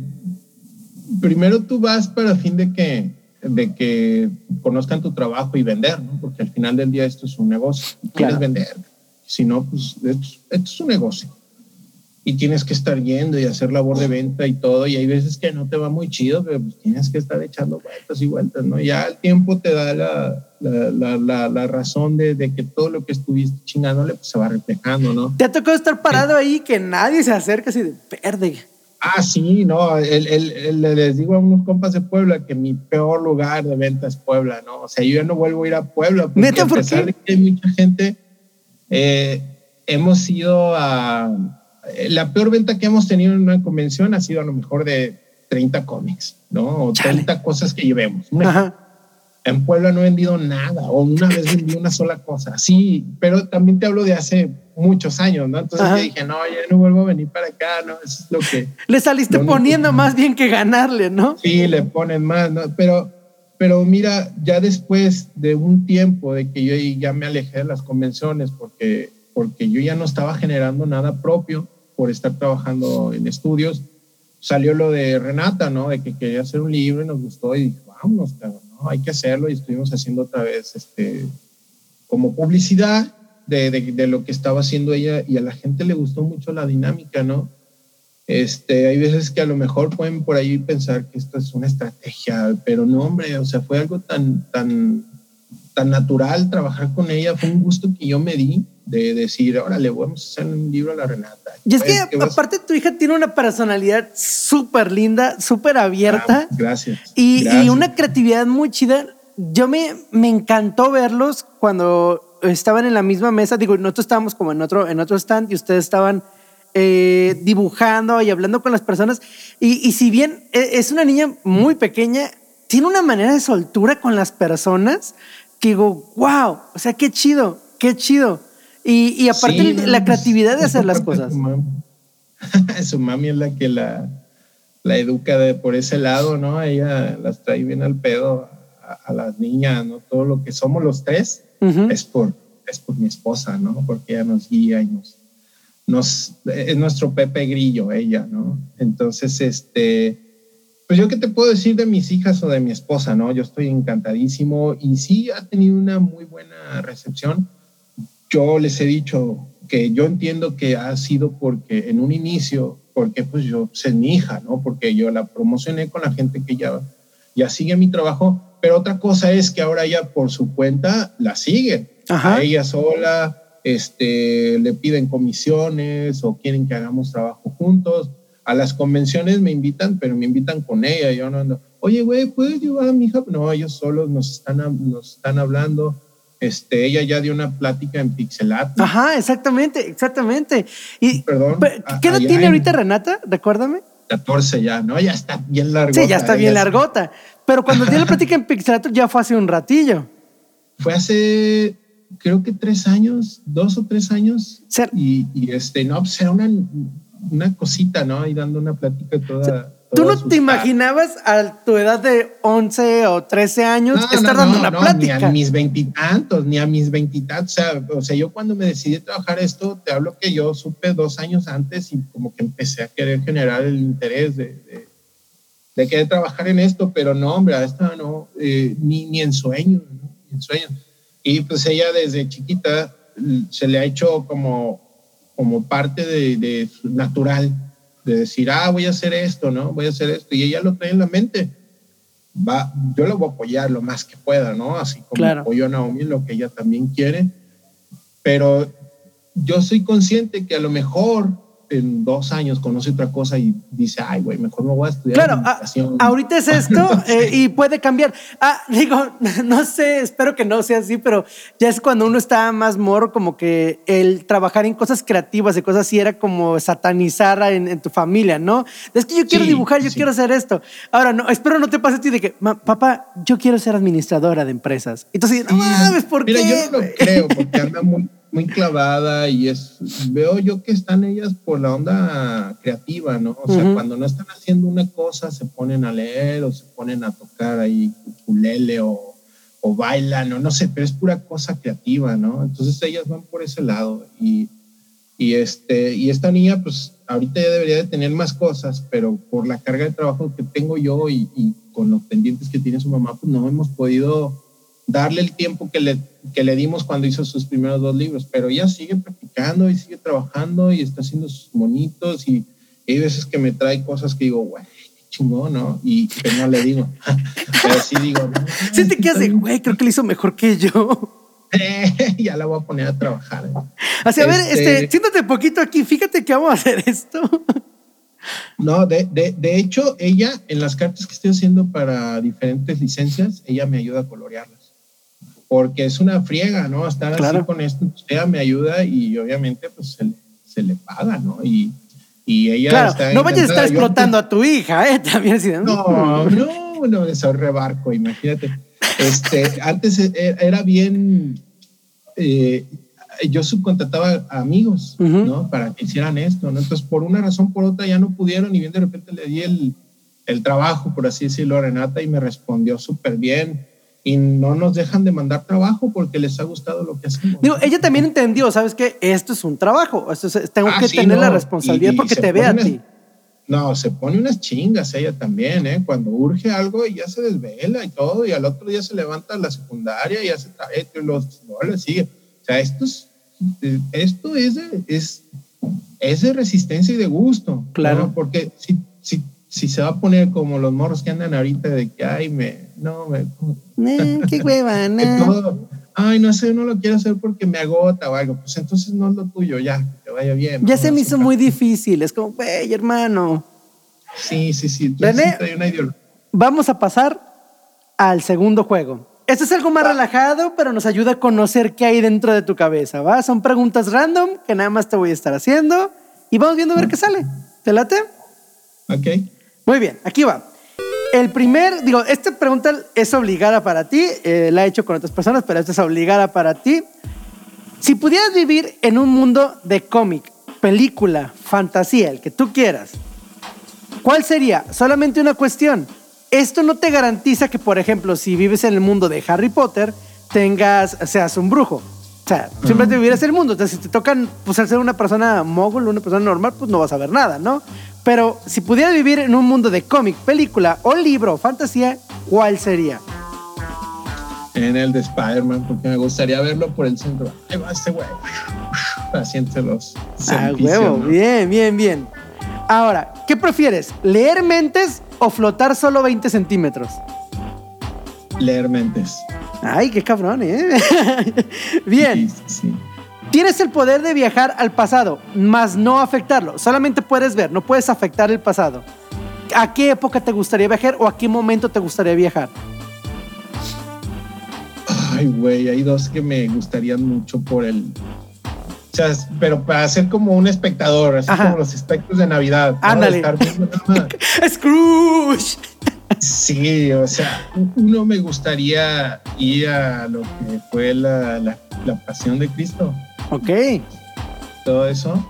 [1.20, 3.10] primero tú vas para fin de que,
[3.42, 4.30] de que
[4.62, 6.20] conozcan tu trabajo y vender, ¿no?
[6.20, 7.98] Porque al final del día esto es un negocio.
[8.14, 8.68] Quieres vender.
[9.26, 11.28] Si no, pues esto, esto es un negocio
[12.26, 15.36] y tienes que estar yendo y hacer labor de venta y todo, y hay veces
[15.36, 18.64] que no te va muy chido, pero pues tienes que estar echando vueltas y vueltas,
[18.64, 18.80] ¿no?
[18.80, 23.04] Ya el tiempo te da la, la, la, la razón de, de, que todo lo
[23.04, 25.34] que estuviste chingándole pues, se va reflejando, ¿no?
[25.36, 27.94] ¿Te ha tocado estar parado ahí que nadie se acerca así de?
[29.00, 33.22] Ah, sí, no, el, el, les digo a unos compas de Puebla que mi peor
[33.22, 34.80] lugar de venta es Puebla, ¿no?
[34.80, 37.34] O sea, yo ya no vuelvo a ir a Puebla porque a pesar de que
[37.34, 38.16] hay mucha gente,
[38.88, 39.42] eh,
[39.86, 41.60] hemos ido a
[42.08, 45.18] la peor venta que hemos tenido en una convención ha sido a lo mejor de
[45.48, 46.84] 30 cómics, ¿no?
[46.84, 48.26] O 30 cosas que llevemos.
[49.46, 52.56] En Puebla no he vendido nada, o una vez vendí una sola cosa.
[52.56, 55.58] Sí, pero también te hablo de hace muchos años, ¿no?
[55.58, 57.94] Entonces dije, no, ya no vuelvo a venir para acá, ¿no?
[58.02, 58.68] Eso es lo que...
[58.86, 61.36] Le saliste poniendo más bien que ganarle, ¿no?
[61.38, 62.62] Sí, le ponen más, ¿no?
[62.74, 63.12] Pero,
[63.58, 67.82] pero mira, ya después de un tiempo de que yo ya me alejé de las
[67.82, 73.82] convenciones porque, porque yo ya no estaba generando nada propio, por estar trabajando en estudios,
[74.40, 75.88] salió lo de Renata, ¿no?
[75.88, 78.90] De que quería hacer un libro y nos gustó y dije, vámonos, ¿no?
[78.90, 81.24] Hay que hacerlo y estuvimos haciendo otra vez, este,
[82.06, 83.14] como publicidad
[83.46, 86.66] de, de, lo que estaba haciendo ella y a la gente le gustó mucho la
[86.66, 87.48] dinámica, ¿no?
[88.26, 91.66] Este, hay veces que a lo mejor pueden por ahí pensar que esto es una
[91.66, 95.04] estrategia, pero no, hombre, o sea, fue algo tan, tan,
[95.74, 99.90] tan natural trabajar con ella, fue un gusto que yo me di de decir, órale,
[99.90, 101.52] vamos a hacer un libro a la Renata.
[101.64, 106.48] Y es que, aparte tu hija tiene una personalidad súper linda, súper abierta.
[106.50, 109.06] Ah, gracias, y, y, una creatividad muy chida.
[109.36, 113.56] Yo me, me encantó verlos cuando estaban en la misma mesa.
[113.56, 116.22] Digo, nosotros estábamos como en otro, en otro stand y ustedes estaban
[116.74, 119.22] eh, dibujando y hablando con las personas.
[119.60, 122.30] Y, si bien e, es una niña muy pequeña,
[122.66, 125.14] tiene una manera de soltura con las personas
[125.60, 128.40] que digo, wow, o sea, qué chido, qué chido.
[128.84, 131.32] Y, aparte la creatividad de hacer las cosas.
[132.84, 133.28] Su mami.
[133.28, 134.10] es la que la,
[134.82, 136.62] la educa de, por ese lado, ¿no?
[136.62, 138.50] Ella las trae bien al pedo
[139.06, 140.00] a, las niñas, ¿no?
[140.00, 141.44] Todo lo que somos los tres
[141.90, 142.34] es, por,
[142.66, 143.82] es por mi esposa, ¿no?
[143.86, 145.16] Porque ella nos guía y nos,
[145.86, 148.58] nos, es nuestro Pepe Grillo, ella, ¿no?
[148.76, 150.18] Entonces, este,
[150.86, 153.32] pues yo qué te puedo decir de mis hijas o de mi esposa, ¿no?
[153.32, 157.48] Yo estoy encantadísimo y sí ha tenido una muy buena recepción.
[158.34, 163.22] Yo les he dicho que yo entiendo que ha sido porque en un inicio, porque
[163.22, 164.60] pues yo sé mi hija, ¿no?
[164.60, 166.80] Porque yo la promocioné con la gente que ya,
[167.36, 171.36] ya sigue mi trabajo, pero otra cosa es que ahora ella por su cuenta la
[171.36, 178.10] sigue, a ella sola, este, le piden comisiones o quieren que hagamos trabajo juntos.
[178.44, 181.12] A las convenciones me invitan, pero me invitan con ella.
[181.12, 183.22] Yo no ando, oye, güey, ¿puedes llevar a mi hija?
[183.28, 185.94] No, ellos solos nos están, nos están hablando.
[186.40, 188.78] Este, ella ya dio una plática en Pixelat.
[188.78, 190.66] Ajá, exactamente, exactamente.
[191.00, 191.58] Y, Perdón.
[192.02, 193.20] ¿Qué edad tiene ahorita Renata?
[193.26, 193.82] Recuérdame.
[194.08, 195.00] 14 ya, ¿no?
[195.00, 196.00] Ya está bien largota.
[196.00, 197.10] Sí, ya está bien largota.
[197.46, 200.06] Pero cuando dio la plática en Pixelat ya fue hace un ratillo.
[200.78, 201.78] Fue hace
[202.18, 204.62] creo que tres años, dos o tres años.
[204.92, 206.48] Y, y, este, no, pues era una,
[207.30, 208.26] una cosita, ¿no?
[208.26, 209.72] Y dando una plática toda.
[209.94, 214.70] ¿Tú no te imaginabas a tu edad de 11 o 13 años estar dando una
[214.70, 215.18] plática?
[215.18, 217.52] Ni a mis veintitantos, ni a mis veintitantos.
[217.52, 220.92] O sea, o sea, yo cuando me decidí trabajar esto, te hablo que yo supe
[220.92, 224.86] dos años antes y como que empecé a querer generar el interés de,
[225.76, 229.32] de, querer trabajar en esto, pero no, hombre, a esta no, eh, ni, ni en
[229.32, 230.10] sueños, ¿no?
[230.28, 230.70] Ni en sueños.
[231.22, 234.80] Y pues ella desde chiquita mm, se le ha hecho como,
[235.36, 237.52] como parte de, de natural,
[238.04, 239.72] de decir, ah, voy a hacer esto, ¿no?
[239.72, 240.34] Voy a hacer esto.
[240.34, 241.50] Y ella lo trae en la mente.
[242.36, 244.76] Va, yo lo voy a apoyar lo más que pueda, ¿no?
[244.76, 245.42] Así como claro.
[245.42, 247.28] apoyo a Naomi lo que ella también quiere.
[248.22, 248.70] Pero
[249.34, 251.30] yo soy consciente que a lo mejor
[251.78, 255.26] en dos años conoce otra cosa y dice, ay, güey, mejor me voy a estudiar.
[255.26, 255.42] Claro,
[255.98, 258.12] ahorita es esto eh, y puede cambiar.
[258.40, 259.12] Ah, digo,
[259.44, 261.24] no sé, espero que no sea así, pero
[261.58, 265.62] ya es cuando uno está más moro, como que el trabajar en cosas creativas y
[265.62, 268.64] cosas así era como satanizar en, tu familia, ¿no?
[268.92, 270.62] Es que yo quiero dibujar, yo quiero hacer esto.
[270.90, 272.30] Ahora, no, espero no te pase a ti de que,
[272.64, 275.06] papá, yo quiero ser administradora de empresas.
[275.12, 279.48] Entonces, no mames, ¿por Mira, yo no lo creo, porque anda muy muy clavada y
[279.48, 279.78] es,
[280.10, 283.38] veo yo que están ellas por la onda creativa, ¿no?
[283.40, 287.04] O sea, cuando no están haciendo una cosa, se ponen a leer o se ponen
[287.04, 289.14] a tocar ahí ukulele o,
[289.60, 292.42] o bailan o no sé, pero es pura cosa creativa, ¿no?
[292.42, 294.48] Entonces ellas van por ese lado y,
[295.16, 299.46] y, este, y esta niña, pues ahorita ya debería de tener más cosas, pero por
[299.46, 302.88] la carga de trabajo que tengo yo y, y con los pendientes que tiene su
[302.88, 304.43] mamá, pues no hemos podido
[304.86, 305.98] darle el tiempo que le,
[306.34, 309.96] que le dimos cuando hizo sus primeros dos libros, pero ella sigue practicando y sigue
[309.96, 312.44] trabajando y está haciendo sus monitos y,
[312.86, 315.80] hay veces que me trae cosas que digo, güey, qué chingón, ¿no?
[315.82, 316.86] Y que no le digo,
[317.62, 318.44] pero sí digo, no,
[318.74, 321.48] sí te quedas de, güey, creo que lo hizo mejor que yo.
[322.18, 323.48] ya la voy a poner a trabajar.
[324.04, 327.22] Así, a ver, este, este siéntate poquito aquí, fíjate que vamos a hacer esto.
[328.58, 333.42] No, de, de, de, hecho, ella en las cartas que estoy haciendo para diferentes licencias,
[333.46, 334.63] ella me ayuda a colorearlas
[335.54, 336.88] porque es una friega, ¿no?
[336.88, 340.12] Estar así con esto, ella me ayuda y obviamente pues se le,
[340.44, 341.38] se le paga, ¿no?
[341.44, 341.70] Y,
[342.26, 344.98] y ella claro, está no vayas a estar explotando a tu hija, ¿eh?
[345.12, 345.62] También así, ¿no?
[345.62, 348.50] No, no, no, ese rebarco, imagínate.
[348.98, 351.40] Este, antes e, era bien,
[352.16, 352.64] eh,
[353.30, 355.48] yo subcontrataba a amigos, ¿no?
[355.50, 356.58] Para que hicieran esto, ¿no?
[356.58, 359.42] Entonces, por una razón por otra ya no pudieron y bien de repente le di
[359.42, 359.74] el,
[360.26, 363.72] el trabajo, por así decirlo, a Renata y me respondió súper bien
[364.06, 367.40] y no nos dejan de mandar trabajo porque les ha gustado lo que hacemos.
[367.40, 368.98] Digo, ella también entendió, ¿sabes qué?
[369.00, 372.54] Esto es un trabajo, esto tengo ah, que tener la responsabilidad porque te ve a
[372.54, 372.80] ti.
[373.46, 375.82] No, se pone unas chingas ella también, ¿eh?
[375.84, 379.34] Cuando urge algo y ya se desvela y todo, y al otro día se levanta
[379.34, 382.02] a la secundaria y hace esto y los, no le sigue.
[382.02, 383.08] O sea, esto es,
[383.62, 385.24] eh, esto es de, es,
[386.00, 387.64] es de resistencia y de gusto.
[387.72, 388.00] Claro.
[388.00, 388.14] ¿no?
[388.14, 389.22] Porque si, si,
[389.54, 392.70] si se va a poner como los morros que andan ahorita de que, ay, me,
[392.76, 393.24] no, me,
[393.88, 395.24] Eh, qué hueva, nah.
[395.24, 398.34] todo, ay, no sé, no lo quiero hacer porque me agota o algo.
[398.34, 400.66] Pues entonces no es lo tuyo, ya, que te vaya bien.
[400.66, 402.02] Ya se me hizo muy difícil.
[402.02, 403.44] Es como, güey, hermano.
[404.16, 404.90] Sí, sí, sí.
[404.90, 405.22] Tú René.
[405.22, 406.00] sí traes una ideología.
[406.32, 407.20] Vamos a pasar
[407.96, 409.06] al segundo juego.
[409.28, 412.56] Este es algo más relajado, pero nos ayuda a conocer qué hay dentro de tu
[412.56, 413.22] cabeza, ¿va?
[413.22, 415.92] Son preguntas random que nada más te voy a estar haciendo
[416.28, 417.24] y vamos viendo a ver qué sale.
[417.62, 417.96] ¿Te late?
[418.88, 419.06] Ok.
[419.66, 420.44] Muy bien, aquí va.
[421.12, 425.12] El primer, digo, esta pregunta es obligada para ti, eh, la he hecho con otras
[425.12, 426.82] personas, pero esta es obligada para ti.
[427.80, 432.92] Si pudieras vivir en un mundo de cómic, película, fantasía, el que tú quieras,
[434.02, 434.64] ¿cuál sería?
[434.72, 435.86] Solamente una cuestión.
[436.30, 439.94] Esto no te garantiza que, por ejemplo, si vives en el mundo de Harry Potter,
[440.32, 441.76] tengas, seas un brujo.
[441.76, 443.52] O sea, simplemente vivirás el mundo.
[443.52, 446.78] Entonces, si te tocan pues, al ser una persona mogul, una persona normal, pues no
[446.78, 447.62] vas a ver nada, ¿no?
[448.04, 451.96] Pero si pudieras vivir en un mundo de cómic, película o libro fantasía,
[452.28, 453.00] ¿cuál sería?
[454.52, 457.32] En el de Spider-Man, porque me gustaría verlo por el centro.
[457.48, 458.06] Ahí va este güey.
[459.12, 459.94] Asiéntelos.
[460.28, 462.06] Ah, huevo, bien, bien, bien.
[462.68, 463.92] Ahora, ¿qué prefieres?
[464.02, 466.88] ¿Leer mentes o flotar solo 20 centímetros?
[468.38, 469.16] Leer mentes.
[469.62, 470.78] Ay, qué cabrón, ¿eh?
[471.86, 472.28] bien.
[472.28, 472.74] Sí, sí.
[473.34, 476.56] Tienes el poder de viajar al pasado, más no afectarlo.
[476.56, 478.84] Solamente puedes ver, no puedes afectar el pasado.
[479.56, 482.48] ¿A qué época te gustaría viajar o a qué momento te gustaría viajar?
[485.16, 487.86] Ay, güey, hay dos que me gustarían mucho por el.
[488.44, 491.46] O sea, es- pero para ser como un espectador, así Ajá.
[491.46, 492.76] como los espectros de Navidad.
[492.82, 493.20] Ándale.
[494.48, 495.58] Scrooge.
[496.20, 502.38] Sí, o sea, uno me gustaría ir a lo que fue la, la, la pasión
[502.38, 502.94] de Cristo,
[503.30, 503.48] Ok.
[504.64, 505.22] todo eso.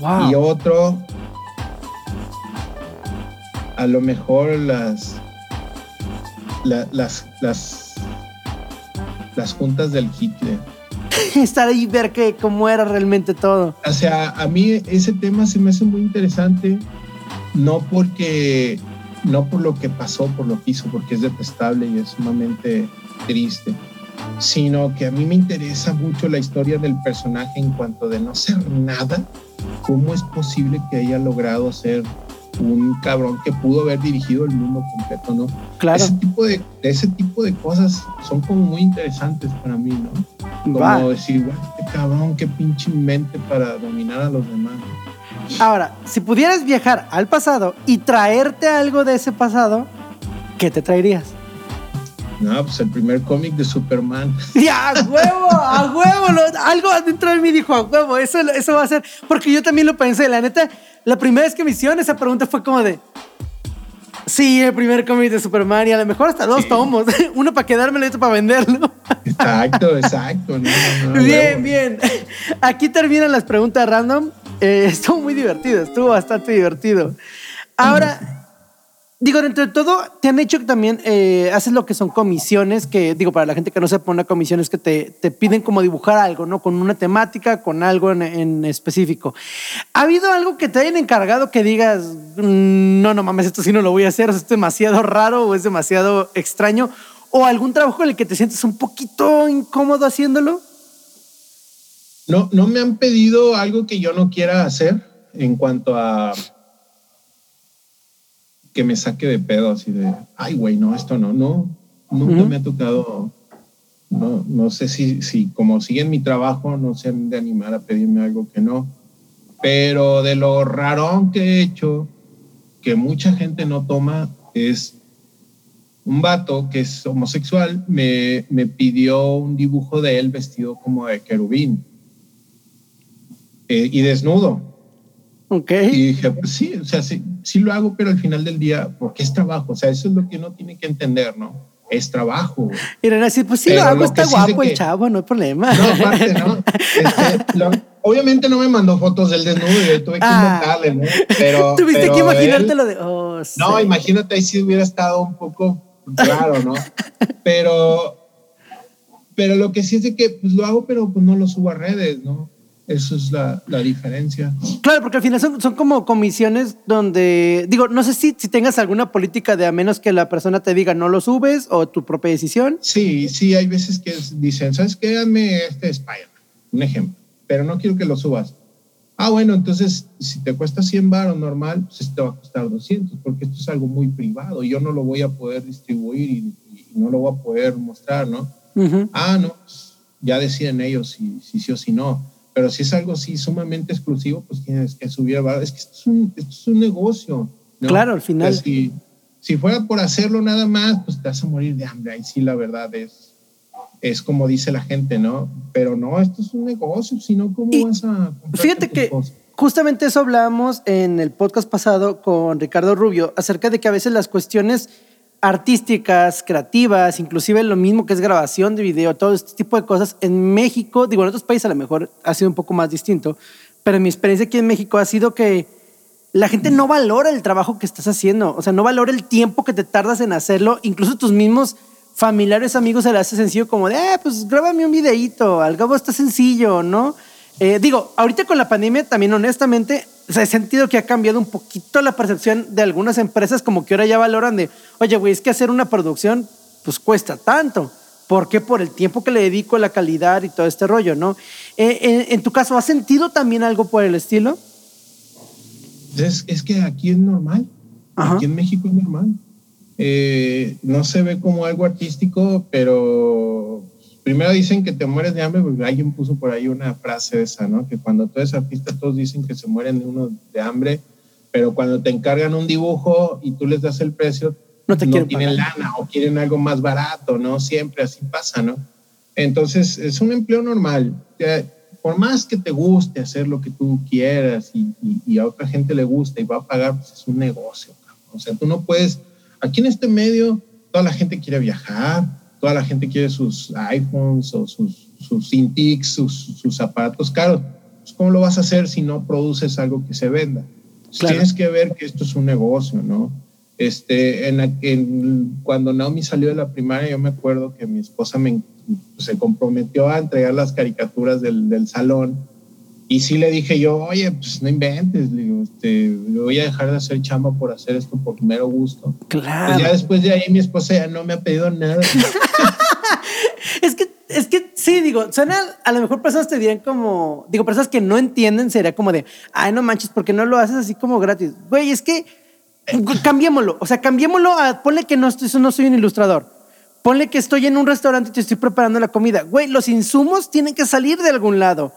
[0.00, 0.30] Wow.
[0.30, 0.98] Y otro,
[3.76, 5.16] a lo mejor las,
[6.64, 7.94] la- las, las,
[9.36, 10.58] las juntas del Hitler.
[11.36, 13.74] Estar ahí y ver que, cómo era realmente todo.
[13.86, 16.78] O sea, a mí ese tema se me hace muy interesante,
[17.54, 18.80] no porque,
[19.24, 22.88] no por lo que pasó, por lo que hizo, porque es detestable y es sumamente
[23.26, 23.72] triste,
[24.38, 28.34] sino que a mí me interesa mucho la historia del personaje en cuanto de no
[28.34, 29.20] ser nada,
[29.82, 32.02] cómo es posible que haya logrado ser
[32.60, 35.46] un cabrón que pudo haber dirigido el mundo completo, ¿no?
[35.78, 36.02] Claro.
[36.04, 40.10] Ese tipo de, ese tipo de cosas son como muy interesantes para mí, ¿no?
[40.62, 40.98] Como Va.
[41.08, 44.74] decir, "Guau, qué cabrón, qué pinche mente para dominar a los demás.
[45.58, 49.86] Ahora, si pudieras viajar al pasado y traerte algo de ese pasado,
[50.58, 51.24] ¿qué te traerías?
[52.42, 54.36] No, pues el primer cómic de Superman.
[54.54, 55.48] ¡Ya, a huevo!
[55.50, 56.28] ¡A huevo!
[56.32, 59.02] Lo- algo adentro de mí dijo, a huevo, eso, eso va a ser.
[59.28, 60.28] Porque yo también lo pensé.
[60.28, 60.68] La neta,
[61.04, 62.98] la primera vez que me hicieron esa pregunta fue como de.
[64.26, 66.68] Sí, el primer cómic de Superman y a lo mejor hasta dos Sí.
[66.68, 67.06] tomos.
[67.34, 68.92] Uno para quedármelo y otro para venderlo.
[69.24, 70.58] Exacto, exacto.
[70.58, 70.70] no,
[71.04, 71.62] no, no, bien, huevo.
[71.62, 71.98] bien.
[72.60, 74.30] Aquí terminan las preguntas random.
[74.60, 77.16] Eh, estuvo muy divertido, estuvo bastante divertido.
[77.76, 78.41] Ahora,
[79.22, 83.14] digo, dentro de todo, te han hecho también eh, haces lo que son comisiones, que
[83.14, 85.80] digo, para la gente que no sepa, una comisión es que te, te piden como
[85.80, 86.60] dibujar algo, ¿no?
[86.60, 89.32] Con una temática, con algo en, en específico.
[89.92, 92.02] ¿Ha habido algo que te hayan encargado que digas,
[92.36, 95.54] "Mm, no, no mames, esto sí no lo voy a hacer, es demasiado raro o
[95.54, 96.90] es demasiado extraño?
[97.30, 100.60] ¿O algún trabajo en el que te sientes un poquito incómodo haciéndolo?
[102.26, 105.00] No, no me han pedido algo que yo no quiera hacer
[105.32, 106.32] en cuanto a
[108.72, 111.68] que me saque de pedo, así de, ay, güey, no, esto no, no,
[112.10, 112.46] nunca Ujú.
[112.46, 113.30] me ha tocado,
[114.10, 117.80] no, no sé si, si como siguen mi trabajo, no se han de animar a
[117.80, 118.88] pedirme algo que no,
[119.60, 122.08] pero de lo rarón que he hecho,
[122.80, 124.94] que mucha gente no toma, es
[126.04, 131.20] un vato que es homosexual, me, me pidió un dibujo de él vestido como de
[131.20, 131.84] querubín
[133.68, 134.60] eh, y desnudo.
[135.48, 135.70] Ok.
[135.92, 138.88] Y dije, pues sí, o sea, sí, sí lo hago, pero al final del día,
[138.98, 141.70] porque es trabajo, o sea, eso es lo que uno tiene que entender, ¿no?
[141.90, 142.70] Es trabajo.
[143.02, 145.24] René así, pues sí Pero lo hago, lo está sí guapo el chavo, no hay
[145.24, 145.74] problema.
[145.74, 146.64] No, aparte, ¿no?
[146.66, 147.70] Este, lo-
[148.00, 150.78] obviamente no me mandó fotos del desnudo yo tuve que Ah.
[150.94, 151.02] ¿no?
[151.38, 152.96] Pero, Tuviste pero que imaginarte lo de.
[152.98, 153.82] Oh, No, sí.
[153.84, 156.72] imagínate ahí si hubiera estado un poco raro, ¿no?
[157.44, 158.16] Pero,
[159.34, 161.70] pero lo que sí es de que pues lo hago, pero pues no lo subo
[161.70, 162.50] a redes, ¿no?
[162.92, 164.52] Eso es la, la diferencia.
[164.82, 167.66] Claro, porque al final son, son como comisiones donde.
[167.68, 170.74] Digo, no sé si, si tengas alguna política de a menos que la persona te
[170.74, 172.78] diga no lo subes o tu propia decisión.
[172.82, 175.14] Sí, sí, hay veces que dicen, ¿sabes qué?
[175.14, 176.42] Dame este Spider-Man.
[176.72, 177.14] un ejemplo,
[177.46, 178.54] pero no quiero que lo subas.
[179.16, 183.18] Ah, bueno, entonces si te cuesta 100 baros normal, pues te va a costar 200,
[183.22, 186.54] porque esto es algo muy privado, yo no lo voy a poder distribuir y,
[186.94, 188.50] no lo voy a poder mostrar, ¿no?
[189.12, 192.31] Ah, no, pues, ya deciden ellos si, si sí o si no.
[192.54, 195.94] Pero si es algo así sumamente exclusivo, pues tienes que subir a Es que esto
[195.94, 197.48] es un, esto es un negocio.
[197.80, 198.54] Claro, al final.
[198.54, 198.92] si,
[199.40, 202.12] si fuera por hacerlo nada más, pues te vas a morir de hambre.
[202.12, 203.32] Ahí sí, la verdad es,
[204.00, 205.48] es como dice la gente, ¿no?
[205.72, 208.32] Pero no, esto es un negocio, si no, ¿cómo vas a...
[208.52, 209.10] Fíjate que
[209.54, 214.12] justamente eso hablábamos en el podcast pasado con Ricardo Rubio, acerca de que a veces
[214.12, 214.90] las cuestiones
[215.42, 220.16] artísticas, creativas, inclusive lo mismo que es grabación de video, todo este tipo de cosas.
[220.20, 223.36] En México, digo, en otros países a lo mejor ha sido un poco más distinto,
[223.82, 225.66] pero mi experiencia aquí en México ha sido que
[226.32, 229.64] la gente no valora el trabajo que estás haciendo, o sea, no valora el tiempo
[229.64, 231.76] que te tardas en hacerlo, incluso tus mismos
[232.14, 236.12] familiares, amigos se le hace sencillo como de, eh, pues grábame un videíto, algo está
[236.12, 237.16] sencillo, ¿no?
[237.60, 241.38] Eh, digo, ahorita con la pandemia también honestamente o sea, he sentido que ha cambiado
[241.38, 245.32] un poquito la percepción de algunas empresas, como que ahora ya valoran de, oye, güey,
[245.32, 246.48] es que hacer una producción,
[246.84, 247.90] pues cuesta tanto.
[248.28, 248.60] ¿Por qué?
[248.60, 251.36] Por el tiempo que le dedico, la calidad y todo este rollo, ¿no?
[251.76, 254.56] Eh, en, tu caso, ¿has sentido también algo por el estilo?
[256.16, 257.66] Es, es que aquí es normal.
[258.16, 259.34] Aquí en México es normal.
[259.98, 263.84] Eh, no se ve como algo artístico, pero
[264.22, 267.66] primero dicen que te mueres de hambre, porque alguien puso por ahí una frase esa,
[267.66, 267.88] ¿no?
[267.88, 271.00] Que cuando tú eres artista todos dicen que se mueren de uno de hambre,
[271.50, 274.56] pero cuando te encargan un dibujo y tú les das el precio,
[274.86, 277.60] no, te no tienen lana o quieren algo más barato, ¿no?
[277.60, 278.76] Siempre así pasa, ¿no?
[279.34, 281.14] Entonces es un empleo normal.
[282.00, 286.04] Por más que te guste hacer lo que tú quieras y, a otra gente le
[286.04, 287.92] gusta y va a pagar, pues es un negocio.
[288.32, 289.18] O sea, tú no puedes,
[289.60, 290.60] aquí en este medio,
[290.90, 295.50] toda la gente quiere viajar, toda la gente quiere sus iPhones o sus, sus
[296.02, 296.32] sus,
[296.62, 297.60] sus, aparatos caros.
[298.00, 300.64] Pues, ¿Cómo lo vas a hacer si no produces algo que se venda?
[301.10, 303.32] Tienes que ver que esto es un negocio, ¿no?
[303.78, 308.62] Este, en, cuando Naomi salió de la primaria, yo me acuerdo que mi esposa me,
[309.18, 312.38] se comprometió a entregar las caricaturas del, del salón
[313.12, 316.90] y sí le dije yo, oye, pues no inventes, le digo, este, voy a dejar
[316.90, 319.14] de hacer chamba por hacer esto por mero gusto.
[319.28, 319.74] Claro.
[319.74, 322.00] Pues ya después de ahí mi esposa ya no me ha pedido nada.
[323.82, 327.66] es que, es que sí, digo, suena, a lo mejor personas te dirían como, digo,
[327.66, 330.76] personas que no entienden sería como de, ay, no manches, ¿por qué no lo haces
[330.76, 331.52] así como gratis?
[331.68, 332.24] Güey, es que
[333.22, 336.50] cambiémoslo, o sea, cambiémoslo a, ponle que no, estoy, no soy un ilustrador.
[337.02, 339.42] Ponle que estoy en un restaurante y te estoy preparando la comida.
[339.42, 341.92] Güey, los insumos tienen que salir de algún lado.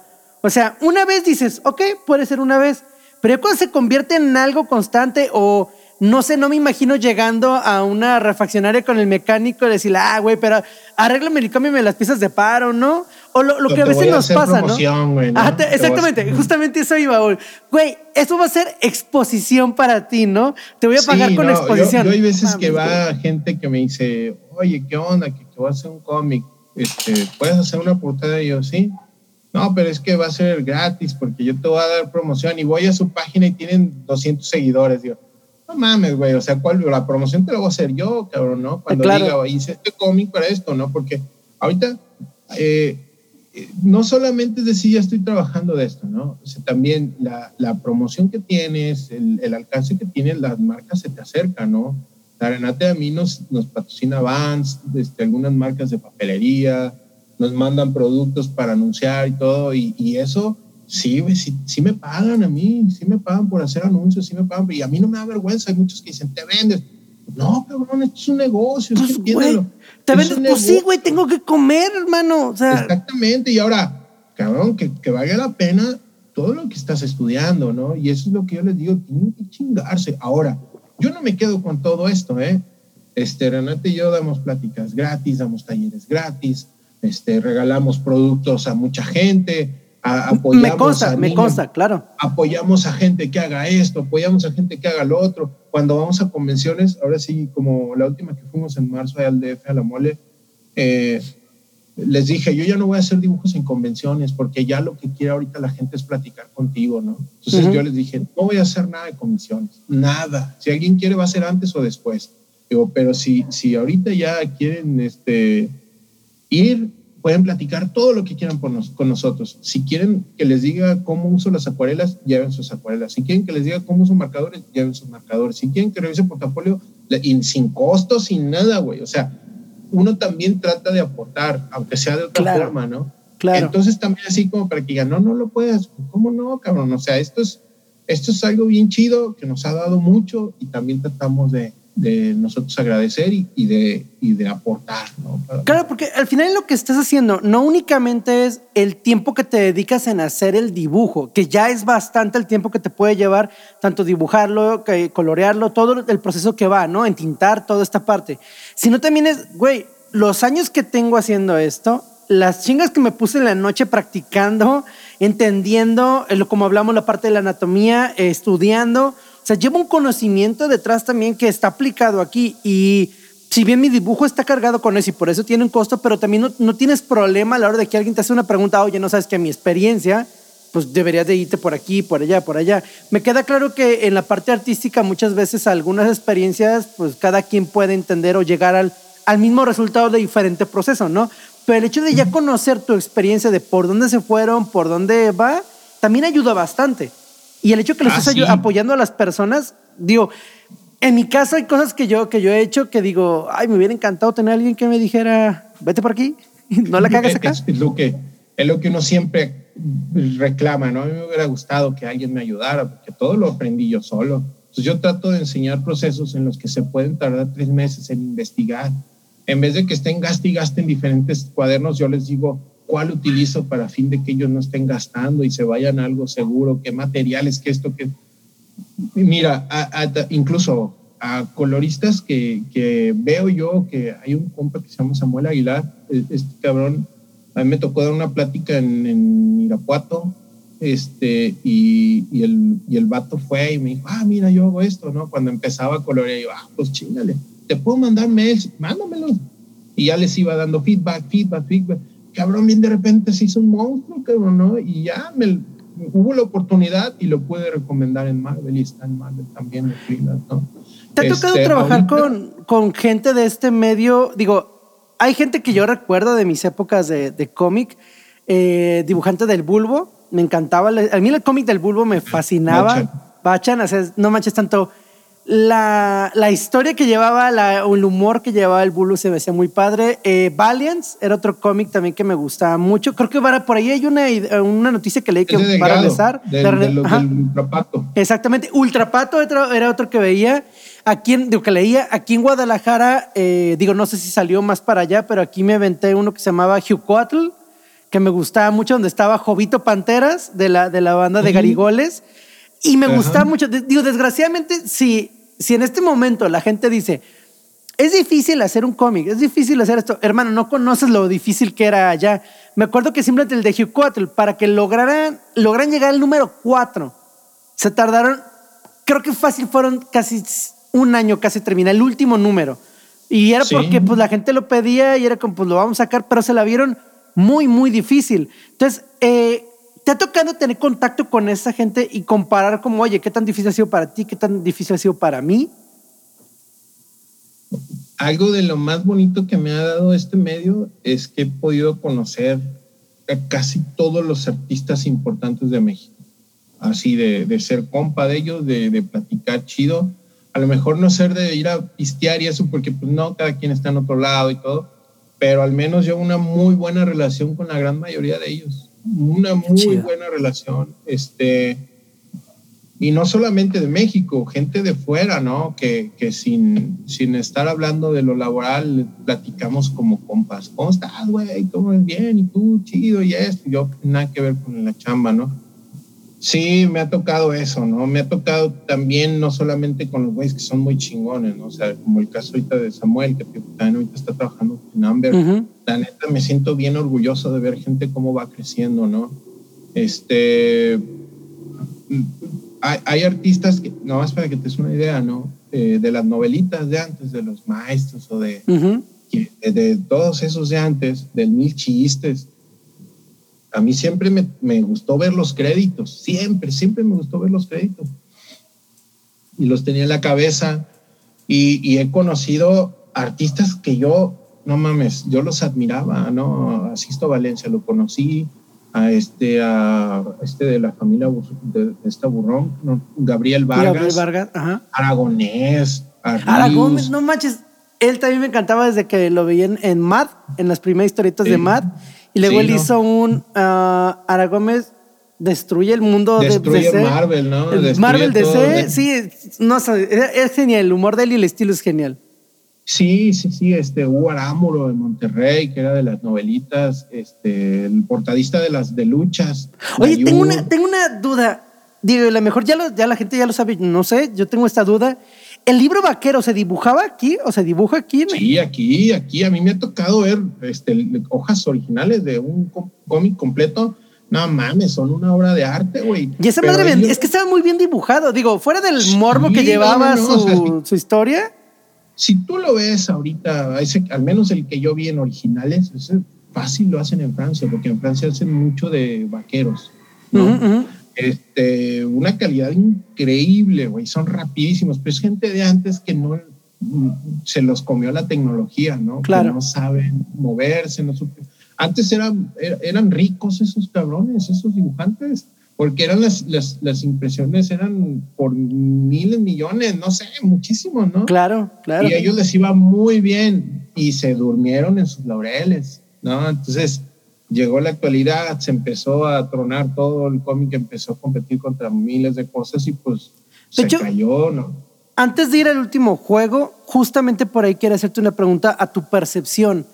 [0.46, 2.84] O sea, una vez dices, ok, puede ser una vez,
[3.20, 7.84] pero cuando se convierte en algo constante o no sé, no me imagino llegando a
[7.84, 10.62] una refaccionaria con el mecánico y decirle, ah, güey, pero
[10.98, 13.08] arréglame y cámbiame las piezas de paro, ¿no?
[13.32, 14.78] O lo, que a veces nos pasa, ¿no?
[14.78, 17.18] exactamente, justamente eso iba,
[17.72, 17.98] güey.
[18.14, 20.54] Eso va a ser exposición para ti, ¿no?
[20.78, 22.06] Te voy a pagar con exposición.
[22.06, 25.26] Yo, hay veces que va gente que me dice, oye, ¿qué onda?
[25.32, 26.43] Que, que voy a hacer un cómic.
[26.76, 28.43] Este, ¿Puedes hacer una portada?
[28.43, 28.91] Y yo, sí
[29.56, 32.60] no, pero es que va a ser gratis porque yo te voy a dar promoción
[32.60, 35.01] y voy a su página y tienen 200 seguidores.
[35.01, 35.18] Digo,
[35.66, 36.84] no mames, güey, o sea, ¿cuál?
[36.86, 38.82] La promoción te la voy a hacer yo, cabrón, ¿no?
[38.84, 40.91] Cuando diga, hice este cómic para esto, ¿no?
[40.91, 41.22] Porque
[41.58, 41.97] ahorita
[42.58, 42.99] eh,
[43.82, 46.38] no solamente es decir, ya estoy trabajando de esto, ¿no?
[46.43, 50.99] O sea, también la, la promoción que tienes, el, el, alcance que tienes, las marcas
[50.99, 51.95] se te acercan, ¿no?
[52.41, 56.93] La Renate a mí nos, nos patrocina Vans, este, algunas marcas de papelería,
[57.38, 60.57] nos mandan productos para anunciar y todo, y, eso
[60.88, 64.43] sí, sí, sí, me pagan a mí, sí me pagan por hacer anuncios, sí me
[64.43, 66.81] pagan, y a mí no me da vergüenza, hay muchos que dicen, te vendes.
[67.36, 69.17] No, cabrón, esto es un negocio, pues,
[70.05, 72.49] Te vendes, pues sí, güey, tengo que comer, hermano.
[72.49, 75.99] O sea, Exactamente, y ahora, cabrón, que, que valga la pena
[76.36, 77.95] todo lo que estás estudiando, ¿no?
[77.95, 80.17] Y eso es lo que yo les digo, tienen que chingarse.
[80.19, 80.59] Ahora,
[80.99, 82.61] yo no me quedo con todo esto, ¿eh?
[83.15, 86.67] Este, Renate y yo damos pláticas gratis, damos talleres gratis,
[87.06, 92.06] este, regalamos productos a mucha gente, apoyamos me consta, me consta, claro.
[92.20, 95.51] Apoyamos a gente que haga esto, apoyamos a gente que haga lo otro.
[95.72, 99.68] Cuando vamos a convenciones, ahora sí, como la última que fuimos en marzo al DF,
[99.68, 100.18] a la mole,
[100.76, 101.22] eh,
[101.97, 105.10] les dije, yo ya no voy a hacer dibujos en convenciones porque ya lo que
[105.12, 107.18] quiere ahorita la gente es platicar contigo, ¿no?
[107.45, 110.56] Entonces yo les dije, no voy a hacer nada de convenciones, nada.
[110.60, 112.32] Si alguien quiere va a ser antes o después.
[112.70, 115.70] Digo, pero si, si ahorita ya quieren este,
[116.49, 116.89] ir,
[117.26, 119.57] pueden platicar todo lo que quieran con nosotros.
[119.61, 123.13] Si quieren que les diga cómo uso las acuarelas, lleven sus acuarelas.
[123.13, 125.55] Si quieren que les diga cómo uso marcadores, lleven sus marcadores.
[125.55, 126.80] Si quieren que revise portafolio,
[127.41, 129.01] sin costos, sin nada, güey.
[129.01, 129.36] O sea,
[129.91, 133.11] uno también trata de aportar, aunque sea de otra forma, ¿no?
[133.39, 133.65] Claro.
[133.65, 136.93] Entonces también así como para que digan, no, no lo puedes, ¿cómo no, cabrón?
[136.93, 137.59] O sea, esto es,
[138.05, 142.34] esto es algo bien chido que nos ha dado mucho y también tratamos de, de
[142.34, 145.08] nosotros agradecer y, de, y de aportar.
[145.24, 145.41] ¿no?
[145.64, 149.58] Claro, porque al final lo que estás haciendo no únicamente es el tiempo que te
[149.58, 153.50] dedicas en hacer el dibujo, que ya es bastante el tiempo que te puede llevar
[153.82, 157.06] tanto dibujarlo, que colorearlo, todo el proceso que va, ¿no?
[157.06, 158.39] En tintar toda esta parte,
[158.76, 163.38] sino también es, güey, los años que tengo haciendo esto, las chingas que me puse
[163.38, 164.84] en la noche practicando,
[165.20, 169.16] entendiendo, eh, como hablamos la parte de la anatomía, estudiando, o
[169.46, 173.12] sea, lleva un conocimiento detrás también que está aplicado aquí y
[173.50, 176.20] si bien mi dibujo está cargado con eso y por eso tiene un costo, pero
[176.20, 179.00] también no, tienes problema a la hora de que alguien te hace una pregunta, oye,
[179.00, 180.28] no sabes que mi experiencia,
[180.74, 182.84] pues deberías de irte por aquí, por allá, por allá.
[183.12, 187.66] Me queda claro que en la parte artística muchas veces algunas experiencias, pues cada quien
[187.66, 188.91] puede entender o llegar al,
[189.26, 191.30] al mismo resultado de diferente proceso, ¿no?
[191.66, 195.32] Pero el hecho de ya conocer tu experiencia de por dónde se fueron, por dónde
[195.32, 195.62] va,
[196.02, 197.12] también ayuda bastante.
[197.66, 200.30] Y el hecho que le ah, estés apoyando a las personas, digo,
[201.01, 203.74] en mi caso hay cosas que yo, que yo he hecho que digo, ay, me
[203.74, 206.36] hubiera encantado tener a alguien que me dijera, vete por aquí,
[206.70, 207.49] no la cagas acá.
[207.66, 208.13] Es, lo que,
[208.55, 209.72] es lo que uno siempre
[210.13, 211.01] reclama, ¿no?
[211.01, 214.43] A mí me hubiera gustado que alguien me ayudara, porque todo lo aprendí yo solo.
[214.66, 218.20] Entonces yo trato de enseñar procesos en los que se pueden tardar tres meses en
[218.20, 218.91] investigar.
[219.47, 223.11] En vez de que estén gaste y gaste en diferentes cuadernos, yo les digo, cuál
[223.11, 226.81] utilizo para fin de que ellos no estén gastando y se vayan a algo seguro,
[226.83, 228.09] qué materiales, qué esto, que...
[229.15, 229.67] Mira,
[230.29, 235.47] incluso a coloristas que, que, veo yo, que hay un compa que se llama Samuel
[235.47, 237.07] Aguilar, e, este cabrón,
[237.55, 240.33] a mí me tocó dar una plática en, en Irapuato,
[240.79, 244.81] este, y, y, el, y el vato fue y me dijo, ah, mira, yo hago
[244.81, 245.29] esto, ¿no?
[245.29, 249.38] Cuando empezaba a colorear, yo, ah, pues chingale, te puedo mandar mails, mándamelos.
[249.95, 251.99] Y ya les iba dando feedback, feedback, feedback
[252.36, 254.77] cabrón, bien de repente se hizo un monstruo, cabrón, ¿no?
[254.77, 255.59] Y ya me,
[256.13, 259.93] hubo la oportunidad y lo pude recomendar en Marvel y está en Marvel también,
[260.47, 260.63] ¿no?
[261.13, 264.33] ¿Te ha tocado este, trabajar con, con, gente de este medio?
[264.36, 267.97] Digo, hay gente que yo recuerdo de mis épocas de, de cómic,
[268.47, 273.23] eh, dibujante del bulbo, me encantaba, a mí el cómic del bulbo me fascinaba.
[273.43, 274.89] Bachan, o sea, no manches tanto
[275.46, 279.54] la, la, historia que llevaba, la, el humor que llevaba el Bulu se me hacía
[279.54, 280.18] muy padre.
[280.24, 283.14] Eh, Valiance era otro cómic también que me gustaba mucho.
[283.14, 284.26] Creo que por ahí hay una,
[284.62, 286.41] una noticia que leí que va a regresar.
[286.46, 288.06] Del, Ultrapato.
[288.16, 288.70] Exactamente.
[288.74, 290.66] Ultrapato era otro que veía.
[291.04, 295.02] Aquí digo, que leía, aquí en Guadalajara, eh, digo, no sé si salió más para
[295.02, 297.50] allá, pero aquí me aventé uno que se llamaba Hucoatl,
[298.10, 302.24] que me gustaba mucho, donde estaba Jovito Panteras de la, de la banda de Garigoles.
[302.82, 303.68] Y me gustaba mucho.
[303.68, 307.22] Digo, desgraciadamente, si si en este momento la gente dice,
[307.97, 311.86] es difícil hacer un cómic, es difícil hacer esto, hermano, no conoces lo difícil que
[311.86, 312.43] era allá.
[312.76, 316.51] Me acuerdo que simplemente el de Hugh Quattle, para que lograran, logran llegar al número
[316.62, 317.14] 4,
[317.76, 318.41] se tardaron,
[319.06, 320.43] creo que fácil fueron casi
[320.91, 322.78] un año, casi termina el último número.
[323.30, 326.03] Y era porque pues la gente lo pedía y era como, pues lo vamos a
[326.03, 326.97] sacar, pero se la vieron
[327.34, 328.49] muy, muy difícil.
[328.72, 329.66] Entonces, eh,
[330.06, 333.70] ¿Te ha tocado tener contacto con esa gente y comparar como, oye, qué tan difícil
[333.70, 335.68] ha sido para ti, qué tan difícil ha sido para mí?
[338.20, 341.99] Algo de lo más bonito que me ha dado este medio es que he podido
[342.01, 342.60] conocer
[343.28, 346.14] a casi todos los artistas importantes de México.
[346.80, 350.12] Así de, ser compa de ellos, de, platicar chido.
[350.53, 353.58] A lo mejor no ser de ir a pistear y eso, porque pues no, cada
[353.58, 354.88] quien está en otro lado y todo,
[355.39, 359.56] pero al menos yo una muy buena relación con la gran mayoría de ellos una
[359.56, 360.95] muy buena relación.
[361.06, 361.78] Este,
[362.99, 365.76] y no solamente de México, gente de fuera, ¿no?
[365.76, 370.70] Que, que sin, sin estar hablando de lo laboral, platicamos como compas.
[370.76, 371.66] ¿Cómo estás, güey?
[371.66, 372.39] ¿Cómo es bien?
[372.39, 372.82] ¿Y tú?
[372.86, 373.70] Chido, y esto.
[373.70, 375.64] Yo, nada que ver con la chamba, ¿no?
[376.46, 378.06] Sí, me ha tocado eso, ¿no?
[378.06, 381.66] Me ha tocado también, no solamente con los güeyes que son muy chingones, ¿no?
[381.66, 385.34] O sea, como el caso ahorita de Samuel, que también ahorita está trabajando en Amber.
[385.88, 389.32] La neta, me siento bien orgulloso de ver gente cómo va creciendo, ¿no?
[389.96, 391.00] Este.
[392.80, 395.52] Hay, artistas que, no más para que te des una idea, ¿no?
[395.72, 400.70] Eh, de las novelitas de antes, de los maestros o de, de, de todos esos
[400.70, 402.50] de antes, del mil chistes
[403.76, 408.07] a mí siempre me, gustó ver los créditos, siempre, siempre me gustó ver los créditos.
[409.57, 410.86] Y los tenía en la cabeza
[411.47, 414.34] y, he conocido artistas que yo,
[414.65, 416.86] no mames, yo los admiraba, ¿no?
[416.91, 418.47] Asisto Valencia, lo conocí,
[418.93, 421.30] a este, a este de la familia
[421.61, 422.73] de, esta burrón,
[423.17, 424.84] Gabriel Vargas, Gabriel Vargas ajá.
[424.93, 427.59] Aragonés, Aragonés, no manches,
[427.99, 431.57] él también me encantaba desde que lo veía en, Mad, en las primeras historietas de
[431.57, 431.84] Mad
[432.36, 432.75] Y luego Sí, él ¿no?
[432.75, 434.91] hizo un Ara Gómez
[435.39, 437.03] destruye el mundo Destruye de DC.
[437.03, 437.69] Marvel, ¿no?
[437.71, 438.89] Destruye Marvel DC, ¿no?
[438.89, 439.29] sí,
[439.59, 440.09] no sé,
[440.43, 440.86] es, genial.
[440.86, 442.19] El humor de él y el estilo es genial.
[442.83, 448.03] Sí, sí, sí, este Hugo Arámburo de Monterrey, que era de las novelitas, este, el
[448.07, 449.69] portadista de las de luchas.
[449.97, 451.63] Oye, tengo una, tengo una duda.
[452.03, 454.45] Digo, a lo mejor ya, lo- ya la gente ya lo sabe, no sé, yo
[454.47, 455.17] tengo esta duda.
[455.66, 458.22] ¿El libro vaquero se dibujaba aquí o se dibuja aquí?
[458.22, 462.72] en- Sí, aquí, aquí a mí me ha tocado ver este, hojas originales de un
[463.07, 463.95] cómic completo.
[464.30, 466.30] No mames, son una obra de arte, güey.
[466.39, 468.32] Y esa Pero madre es que estaba muy bien dibujado.
[468.32, 470.47] Digo, fuera del morbo que Sí, llevaba no, no, no, su, o
[470.78, 471.51] sea, su historia.
[472.16, 476.20] Si tú lo ves ahorita, ese, al menos el que yo vi en originales, ese
[476.53, 479.91] fácil lo hacen en Francia, porque en Francia hacen mucho de vaqueros.
[481.16, 486.39] Este, una calidad increíble, güey, son rapidísimos, pero es gente de antes que no
[486.80, 487.09] mm,
[487.43, 489.22] se los comió la tecnología, ¿no?
[489.22, 489.49] Claro.
[489.49, 491.43] Que no saben moverse, no supe-
[491.78, 495.45] Antes eran, er- eran ricos esos cabrones, esos dibujantes,
[495.78, 501.26] porque eran las, las, las impresiones eran por miles, millones, no sé, muchísimos, ¿no?
[501.26, 502.07] Claro, claro.
[502.07, 506.49] Y a ellos les iba muy bien y se durmieron en sus laureles, ¿no?
[506.49, 507.01] Entonces
[507.50, 512.36] llegó la actualidad, se empezó a tronar todo el cómic, empezó a competir contra miles
[512.36, 513.32] de cosas y pues
[513.70, 514.74] De se hecho- cayó, ¿no?
[515.18, 519.04] Antes de ir al último juego, justamente por ahí quiero hacerte una pregunta a tu
[519.10, 519.86] percepción.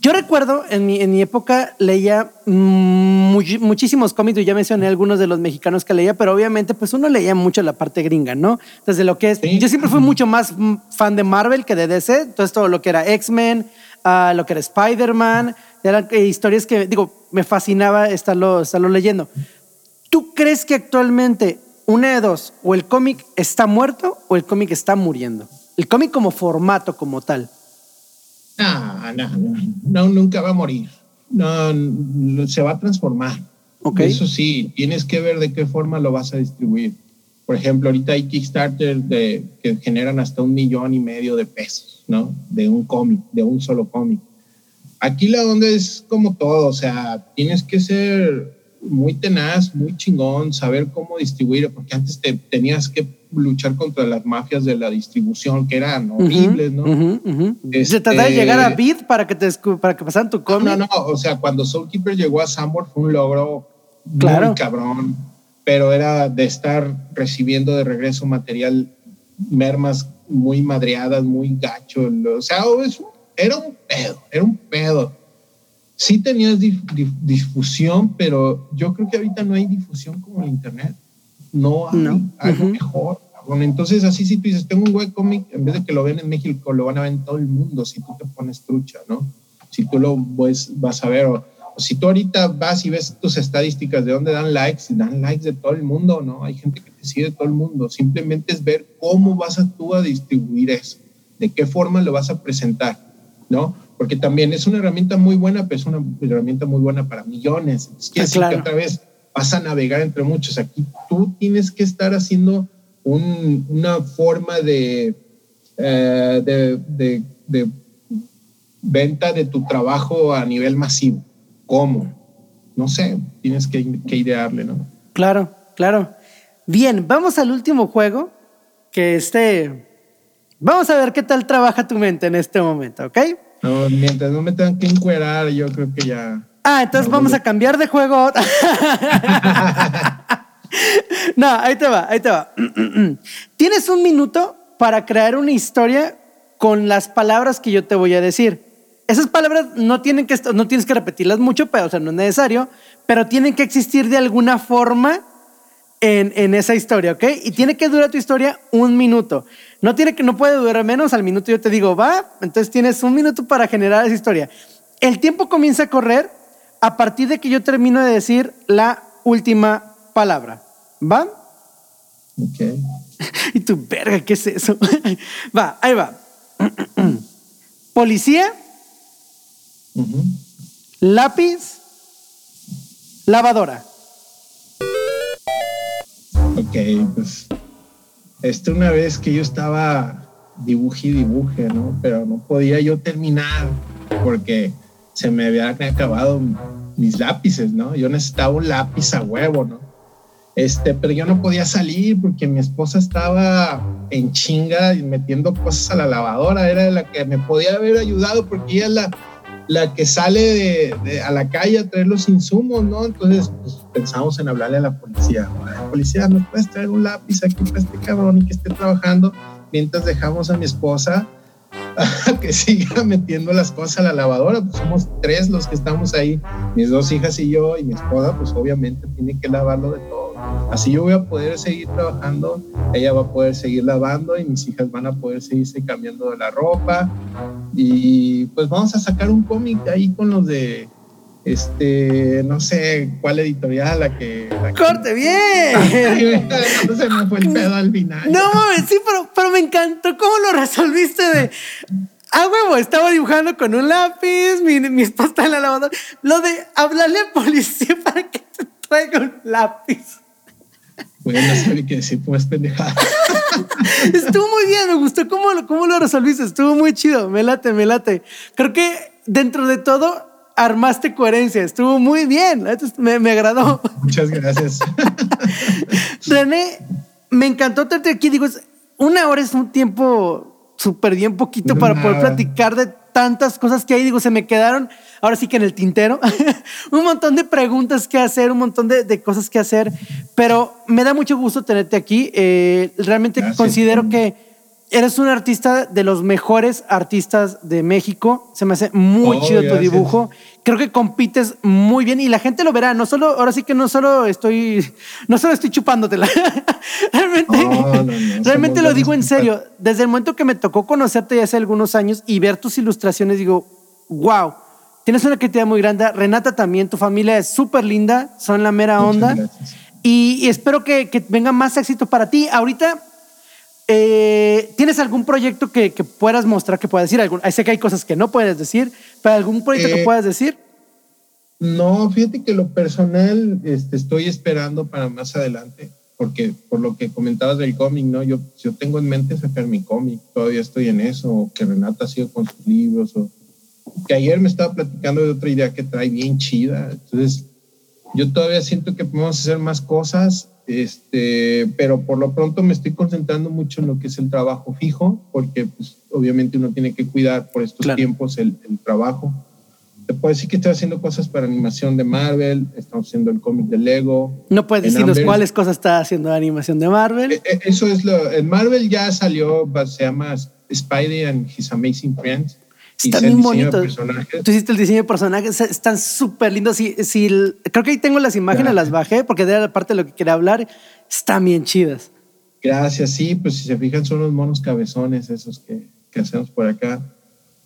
[0.00, 5.18] Yo recuerdo en mi, en mi época leía much- muchísimos cómics, y ya mencioné algunos
[5.18, 8.58] de los mexicanos que leía, pero obviamente pues uno leía mucho la parte gringa, ¿no?
[8.86, 9.58] Desde lo que es, Sí.
[9.58, 10.54] yo siempre fui mucho más
[10.90, 13.66] fan de Marvel que de DC, entonces todo lo que era X-Men,
[14.06, 19.28] ah, lo que era Spider-Man, eran historias que, digo, me fascinaba estarlo, estarlo leyendo.
[20.10, 24.70] ¿Tú crees que actualmente una de dos, o el cómic está muerto o el cómic
[24.70, 25.48] está muriendo?
[25.76, 27.50] El cómic como formato, como tal.
[28.58, 30.88] No, no, no, no, nunca va a morir.
[31.28, 33.38] No, no, se va a transformar.
[33.82, 34.00] Ok.
[34.00, 36.94] Eso sí, tienes que ver de qué forma lo vas a distribuir.
[37.46, 42.02] Por ejemplo, ahorita hay Kickstarter de, que generan hasta un millón y medio de pesos,
[42.08, 42.34] ¿no?
[42.50, 44.18] De un cómic, de un solo cómic.
[44.98, 50.52] Aquí la onda es como todo, o sea, tienes que ser muy tenaz, muy chingón,
[50.52, 55.68] saber cómo distribuir, porque antes te tenías que luchar contra las mafias de la distribución,
[55.68, 56.82] que eran horribles, ¿no?
[56.84, 57.56] Ujú, ujú.
[57.72, 59.48] Se Este- trataba de llegar a Bid para que te
[59.80, 60.66] para que pasaran tu No, cómic.
[60.68, 63.68] no, no, o sea, cuando Soulkeeper llegó a Sambor fue un logro
[64.18, 64.46] Claro.
[64.48, 65.16] muy cabrón,
[65.66, 68.88] pero era de estar recibiendo de regreso material
[69.50, 72.08] mermas muy madreadas, muy gacho,
[72.38, 72.62] o sea,
[73.36, 75.12] era un pedo, era un pedo.
[75.96, 80.50] Sí tenías dif- dif- difusión, pero yo creo que ahorita no hay difusión como el
[80.50, 80.94] internet.
[81.52, 82.30] No hay No.
[82.38, 82.72] algo Ujú.
[82.72, 83.20] mejor.
[83.34, 83.62] cabrón.
[83.62, 86.28] Entonces, así si tú dices, tengo un webcomic, en vez de que lo ven en
[86.28, 89.26] México, lo van a ver en todo el mundo si tú te pones trucha, ¿no?
[89.70, 91.44] Si tú lo ves, vas a ver, o
[91.78, 95.52] si tú ahorita vas y ves tus estadísticas de dónde dan likes, dan likes de
[95.52, 96.44] todo el mundo, ¿no?
[96.44, 97.88] Hay gente que te sigue de todo el mundo.
[97.90, 100.98] Simplemente es ver cómo vas a tú a distribuir eso,
[101.38, 102.98] de qué forma lo vas a presentar,
[103.48, 103.74] ¿no?
[103.98, 107.90] Porque también es una herramienta muy buena, pero es una herramienta muy buena para millones.
[107.98, 108.56] Es que Ah, decir claro.
[108.56, 109.00] que otra vez
[109.34, 110.58] vas a navegar entre muchos.
[110.58, 112.66] Aquí tú tienes que estar haciendo
[113.04, 115.14] un- una forma de,
[115.78, 117.66] eh, de, de- de
[118.82, 121.22] venta de tu trabajo a nivel masivo.
[121.66, 122.12] ¿Cómo?
[122.74, 124.86] No sé, tienes que, que idearle, ¿no?
[125.12, 126.14] Claro, claro.
[126.66, 128.30] Bien, vamos al último juego.
[128.92, 129.86] Que este.
[130.58, 133.18] Vamos a ver qué tal trabaja tu mente en este momento, ¿ok?
[133.62, 136.42] No, mientras no me tengan que encuerar, yo creo que ya.
[136.62, 138.32] Ah, entonces No, vamos a cambiar de juego.
[141.36, 142.52] no, ahí te va, ahí te va.
[143.56, 146.18] Tienes un minuto para crear una historia
[146.58, 148.65] con las palabras que yo te voy a decir.
[149.08, 152.16] Esas palabras no tienen que no tienes que repetirlas mucho, pero o sea, no es
[152.16, 152.68] necesario,
[153.06, 155.20] pero tienen que existir de alguna forma
[156.00, 157.24] en, en esa historia, ¿ok?
[157.44, 159.46] Y tiene que durar tu historia un minuto.
[159.80, 161.50] No tiene que no puede durar menos al minuto.
[161.50, 164.50] Yo te digo, va, entonces tienes un minuto para generar esa historia.
[165.00, 166.30] El tiempo comienza a correr
[166.80, 170.62] a partir de que yo termino de decir la última palabra,
[171.00, 171.22] ¿va?
[172.38, 172.60] Ok.
[173.54, 174.76] Y tu verga, ¿qué es eso?
[175.56, 176.12] va, ahí va.
[177.94, 178.52] Policía,
[181.00, 181.80] Lápiz,
[183.26, 183.84] lavadora.
[186.56, 186.76] Ok,
[187.14, 187.46] pues.
[188.42, 190.26] Esta una vez que yo estaba
[190.58, 191.98] dibuje y dibuje, ¿no?
[192.02, 193.68] Pero no podía yo terminar
[194.22, 194.72] porque
[195.14, 196.40] se me habían acabado
[196.96, 197.94] mis lápices, ¿no?
[197.94, 199.80] Yo necesitaba un lápiz a huevo, ¿no?
[200.54, 205.90] Este, pero yo no podía salir porque mi esposa estaba en chinga y metiendo cosas
[205.90, 206.70] a la lavadora.
[206.70, 209.10] Era la que me podía haber ayudado porque ella es la,
[209.68, 213.04] la que sale de, a la calle a traer los insumos, ¿no?
[213.04, 215.48] Entonces pues, pensamos en hablarle a la policía.
[215.90, 219.32] Policía, ¿no puedes traer un lápiz aquí para este cabrón y que esté trabajando?
[219.72, 221.26] Mientras dejamos a mi esposa
[222.40, 226.40] que siga metiendo las cosas a la lavadora, pues somos tres los que estamos ahí,
[226.74, 230.25] mis dos hijas y yo, y mi esposa, pues obviamente tiene que lavarlo de todo.
[230.70, 232.62] Así yo voy a poder seguir trabajando,
[232.92, 236.36] ella va a poder seguir lavando y mis hijas van a poder seguirse cambiando de
[236.36, 237.08] la ropa.
[237.74, 240.88] Y pues vamos a sacar un cómic ahí con los de
[241.46, 244.48] este, no sé cuál editorial, la que.
[244.76, 246.48] ¡Corte bien!
[246.88, 248.32] no se me fue el pedo al final.
[248.32, 248.50] No
[248.86, 251.50] sí, pero, pero me encantó cómo lo resolviste de.
[252.32, 255.96] Ah, huevo, estaba dibujando con un lápiz, mi, mi esposa está en la lavadora.
[256.22, 260.25] Lo de hablarle al policía para que te traiga un lápiz.
[261.26, 262.94] Bueno, no qué decir, pues pendejada.
[264.14, 267.84] Estuvo muy bien, me gustó cómo, cómo lo resolviste, estuvo muy chido, me late, me
[267.84, 268.22] late.
[268.54, 268.96] Creo que
[269.26, 270.24] dentro de todo
[270.54, 272.64] armaste coherencia, estuvo muy bien,
[272.98, 273.80] me, me agradó.
[274.04, 274.78] Muchas gracias.
[276.28, 276.78] René,
[277.30, 278.46] me encantó tenerte aquí, digo,
[278.96, 283.94] una hora es un tiempo súper bien poquito para poder platicar de tantas cosas que
[283.94, 284.90] hay, digo, se me quedaron
[285.22, 286.20] ahora sí que en el tintero,
[286.92, 289.90] un montón de preguntas que hacer, un montón de, cosas que hacer,
[290.34, 292.30] pero me da mucho gusto tenerte aquí.
[292.34, 294.34] Eh, realmente considero que
[294.90, 298.52] eres un artista de los mejores artistas de México.
[298.54, 300.28] Se me hace muy oh, chido tu dibujo.
[300.66, 302.92] Creo que compites muy bien y la gente lo verá.
[302.92, 304.84] No solo, ahora sí que no solo estoy,
[305.28, 306.28] no solo estoy chupándotela.
[307.12, 309.62] realmente, realmente lo digo en serio.
[309.78, 313.38] Desde el momento que me tocó conocerte ya hace algunos años y ver tus ilustraciones,
[313.38, 313.64] digo,
[314.08, 314.54] wow.
[315.04, 316.10] Tienes una creatividad muy grande.
[316.10, 319.36] Renata también, tu familia es súper linda, son la mera onda.
[320.02, 322.48] Y, espero que, que venga más éxito para ti.
[322.50, 323.00] Ahorita
[323.88, 327.20] eh, ¿Tienes algún proyecto que, puedas mostrar, que puedas decir?
[327.20, 328.92] Algún, sé que hay cosas que no puedes decir,
[329.26, 330.56] pero algún proyecto que eh, puedas decir.
[331.58, 337.08] No, fíjate que lo personal este, estoy esperando para más adelante, porque por lo que
[337.08, 338.22] comentabas del cómic, ¿no?
[338.22, 342.04] Yo, yo tengo en mente sacar mi cómic, todavía estoy en eso, o que Renata
[342.04, 343.28] ha sido con sus libros, o
[344.06, 346.90] que ayer me estaba platicando de otra idea que trae bien chida.
[346.92, 347.46] Entonces,
[348.14, 352.92] yo todavía siento que podemos hacer más cosas este, pero por lo pronto me estoy
[352.92, 357.06] concentrando mucho en lo que es el trabajo fijo, porque pues, obviamente uno tiene que
[357.06, 359.32] cuidar por estos tiempos el, trabajo.
[360.06, 363.66] Te puedo decir que estoy haciendo cosas para animación de Marvel, estamos haciendo el cómic
[363.66, 364.46] de Lego.
[364.50, 367.32] No puedes decirnos cuáles cosas está haciendo de animación de Marvel.
[367.32, 368.30] E, e, eso es lo.
[368.30, 370.36] El Marvel ya salió, se llama
[370.72, 372.58] Spidey and His Amazing Friends.
[373.02, 373.96] Están bien bonitos.
[374.42, 376.76] Tú hiciste el diseño de personajes, están súper lindos.
[376.76, 377.28] Si, si,
[377.70, 380.32] creo que ahí tengo las imágenes, las bajé porque era parte de lo que quería
[380.32, 380.66] hablar.
[381.08, 382.10] Están bien chidas.
[382.62, 386.66] Gracias, sí, pues si se fijan son los monos cabezones esos que, que hacemos por
[386.66, 387.00] acá.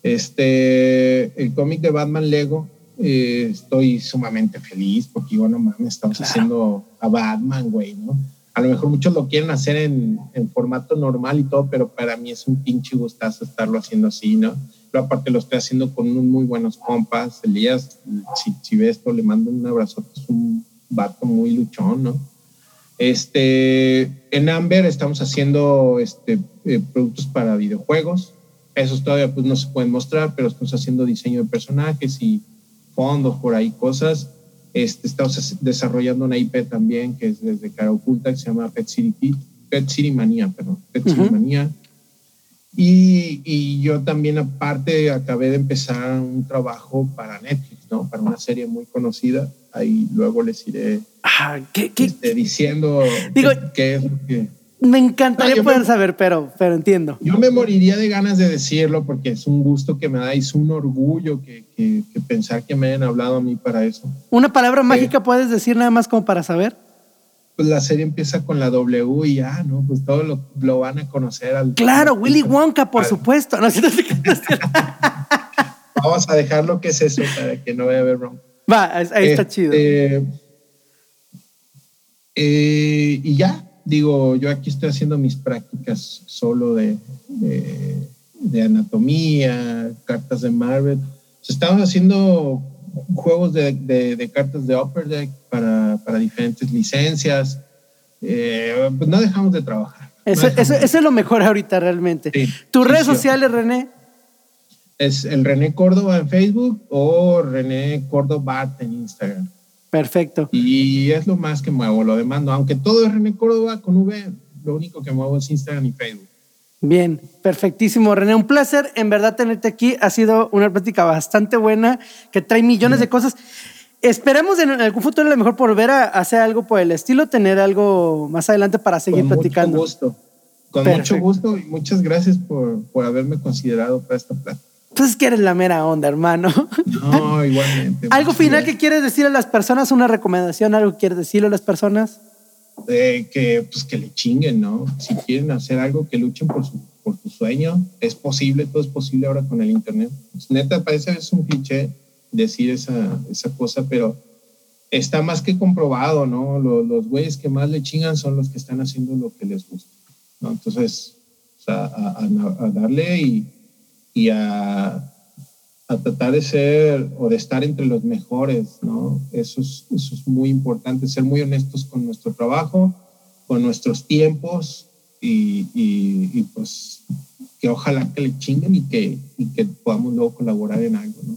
[0.03, 2.69] Este, el cómic de Batman Lego,
[2.99, 8.19] eh, estoy sumamente feliz porque bueno, mames, estamos haciendo a Batman, güey, ¿no?
[8.61, 10.21] A lo mejor muchos lo quieren hacer en,
[10.53, 14.55] formato normal y todo, pero para mí es un pinche gustazo estarlo haciendo así, ¿no?
[14.91, 17.41] pero aparte lo estoy haciendo con unos muy buenos compas.
[17.43, 18.01] Elías,
[18.37, 22.21] si, si le mando un abrazo, es un vato muy luchón, ¿no?
[22.99, 28.35] Este, en Amber estamos haciendo este, eh, productos para videojuegos.
[28.75, 32.43] Esos todavía pues, no se pueden mostrar, pero estamos haciendo diseño de personajes y
[32.95, 34.29] fondos por ahí, cosas.
[34.73, 38.87] Este, estamos desarrollando una IP también que es desde cara oculta que se llama Pet
[38.87, 39.35] City,
[39.69, 41.71] Pet City Manía, perdón, Pet City Manía
[42.77, 48.09] y, y, yo también aparte acabé de empezar un trabajo para Netflix, ¿no?
[48.09, 49.53] Para una serie muy conocida.
[49.73, 52.05] Ahí luego les iré ah, ¿qué, qué?
[52.05, 53.03] Este, diciendo
[53.35, 54.49] Digo, qué, es lo que...
[54.81, 57.19] Me encantaría poder saber, pero, pero entiendo.
[57.21, 60.39] Yo me moriría de ganas de decirlo porque es un gusto que me da y
[60.39, 64.09] es un orgullo que, que, pensar que me hayan hablado a mí para eso.
[64.31, 66.77] ¿Una palabra mágica puedes decir nada más como para saber?
[67.61, 69.85] pues la serie empieza con la W y ya, ¿no?
[69.87, 71.75] Pues todo lo, van a conocer al.
[71.75, 73.59] Claro, Willy Wonka, por supuesto.
[75.95, 78.39] Vamos a dejar lo que es eso para que no vaya a haber wrong.
[78.73, 79.75] Va, ahí está chido.
[79.75, 80.25] Este,
[82.35, 86.97] eh, y ya, digo, yo aquí estoy haciendo mis prácticas solo de,
[87.29, 90.99] de, anatomía, cartas de Marvel.
[91.47, 92.63] estamos haciendo
[93.15, 97.59] juegos de, de, cartas de Upper Deck para, para diferentes licencias.
[98.23, 100.11] Eh, pues no dejamos de trabajar.
[100.25, 102.31] Eso, es lo mejor ahorita realmente.
[102.71, 103.89] ¿Tus redes sociales, René?
[104.99, 109.49] Es el René Córdoba en Facebook o René Córdoba en Instagram.
[109.91, 110.49] Perfecto.
[110.53, 114.33] Y es lo más que muevo, lo demás Aunque todo es René Córdoba con V,
[114.65, 116.27] lo único que muevo es Instagram y Facebook.
[116.83, 118.35] Bien, perfectísimo, René.
[118.35, 119.97] Un placer en verdad tenerte aquí.
[120.01, 121.99] Ha sido una plática bastante buena
[122.33, 123.37] que trae millones de cosas.
[124.01, 127.59] Esperemos en algún futuro a lo mejor volver a hacer algo por el estilo, tener
[127.59, 129.77] algo más adelante para seguir Con platicando.
[129.77, 130.17] Mucho gusto.
[130.71, 131.15] Con Perfecto.
[131.15, 134.70] mucho gusto y muchas gracias por, por haberme considerado para esta plática.
[135.01, 136.53] Pues es que eres la mera onda, hermano.
[136.85, 138.09] No, igualmente.
[138.11, 139.93] ¿Algo final que quieres decir a las personas?
[139.93, 140.75] ¿Una recomendación?
[140.75, 142.21] ¿Algo que quieres decirle a las personas?
[142.87, 144.85] Eh, que pues que le chinguen, ¿no?
[144.99, 147.83] Si quieren hacer algo, que luchen por su, por su sueño.
[147.99, 150.11] Es posible, todo es posible ahora con el internet.
[150.33, 151.89] Pues, neta, parece es un cliché
[152.31, 154.15] decir esa, esa cosa, pero
[154.91, 156.59] está más que comprobado, ¿no?
[156.59, 159.67] Los, los güeyes que más le chingan son los que están haciendo lo que les
[159.67, 159.91] gusta,
[160.41, 160.51] ¿no?
[160.51, 161.15] Entonces,
[161.59, 163.47] o sea, a, a- a darle y,
[164.15, 164.97] y a,
[165.89, 169.21] a tratar de ser o de estar entre los mejores, ¿no?
[169.33, 172.93] Eso es, eso es muy importante, ser muy honestos con nuestro trabajo,
[173.47, 174.87] con nuestros tiempos
[175.21, 177.03] y, y- y, pues
[177.61, 181.37] que ojalá que le chinguen y que, y que podamos luego colaborar en algo, ¿no?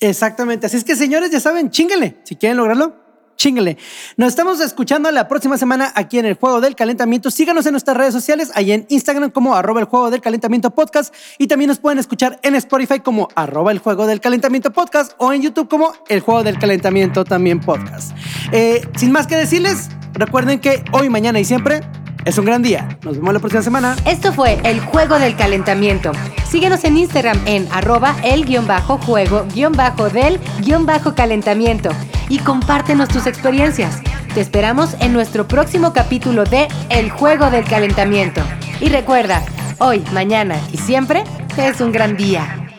[0.00, 0.66] Exactamente.
[0.66, 2.16] Así es que, señores, ya saben, chínguele.
[2.24, 2.94] Si quieren lograrlo,
[3.42, 3.76] chínguele.
[4.16, 7.28] Nos estamos escuchando la próxima semana aquí en el Juego del Calentamiento.
[7.28, 11.12] Síganos en nuestras redes sociales, ahí en Instagram como arroba el Juego del Calentamiento Podcast
[11.38, 15.32] y también nos pueden escuchar en Spotify como arroba el Juego del Calentamiento Podcast o
[15.32, 18.16] en YouTube como el Juego del Calentamiento también Podcast.
[18.52, 21.80] Eh, sin más que decirles, recuerden que hoy, mañana y siempre
[22.24, 22.98] es un gran día.
[23.02, 23.96] Nos vemos la próxima semana.
[24.04, 26.12] Esto fue el juego del calentamiento.
[26.48, 31.90] Síguenos en Instagram en arroba el guion bajo juego guion bajo del guion bajo calentamiento
[32.28, 34.00] y compártenos tus experiencias.
[34.34, 38.40] Te esperamos en nuestro próximo capítulo de El juego del calentamiento.
[38.80, 39.42] Y recuerda,
[39.78, 41.24] hoy, mañana y siempre
[41.56, 42.71] es un gran día.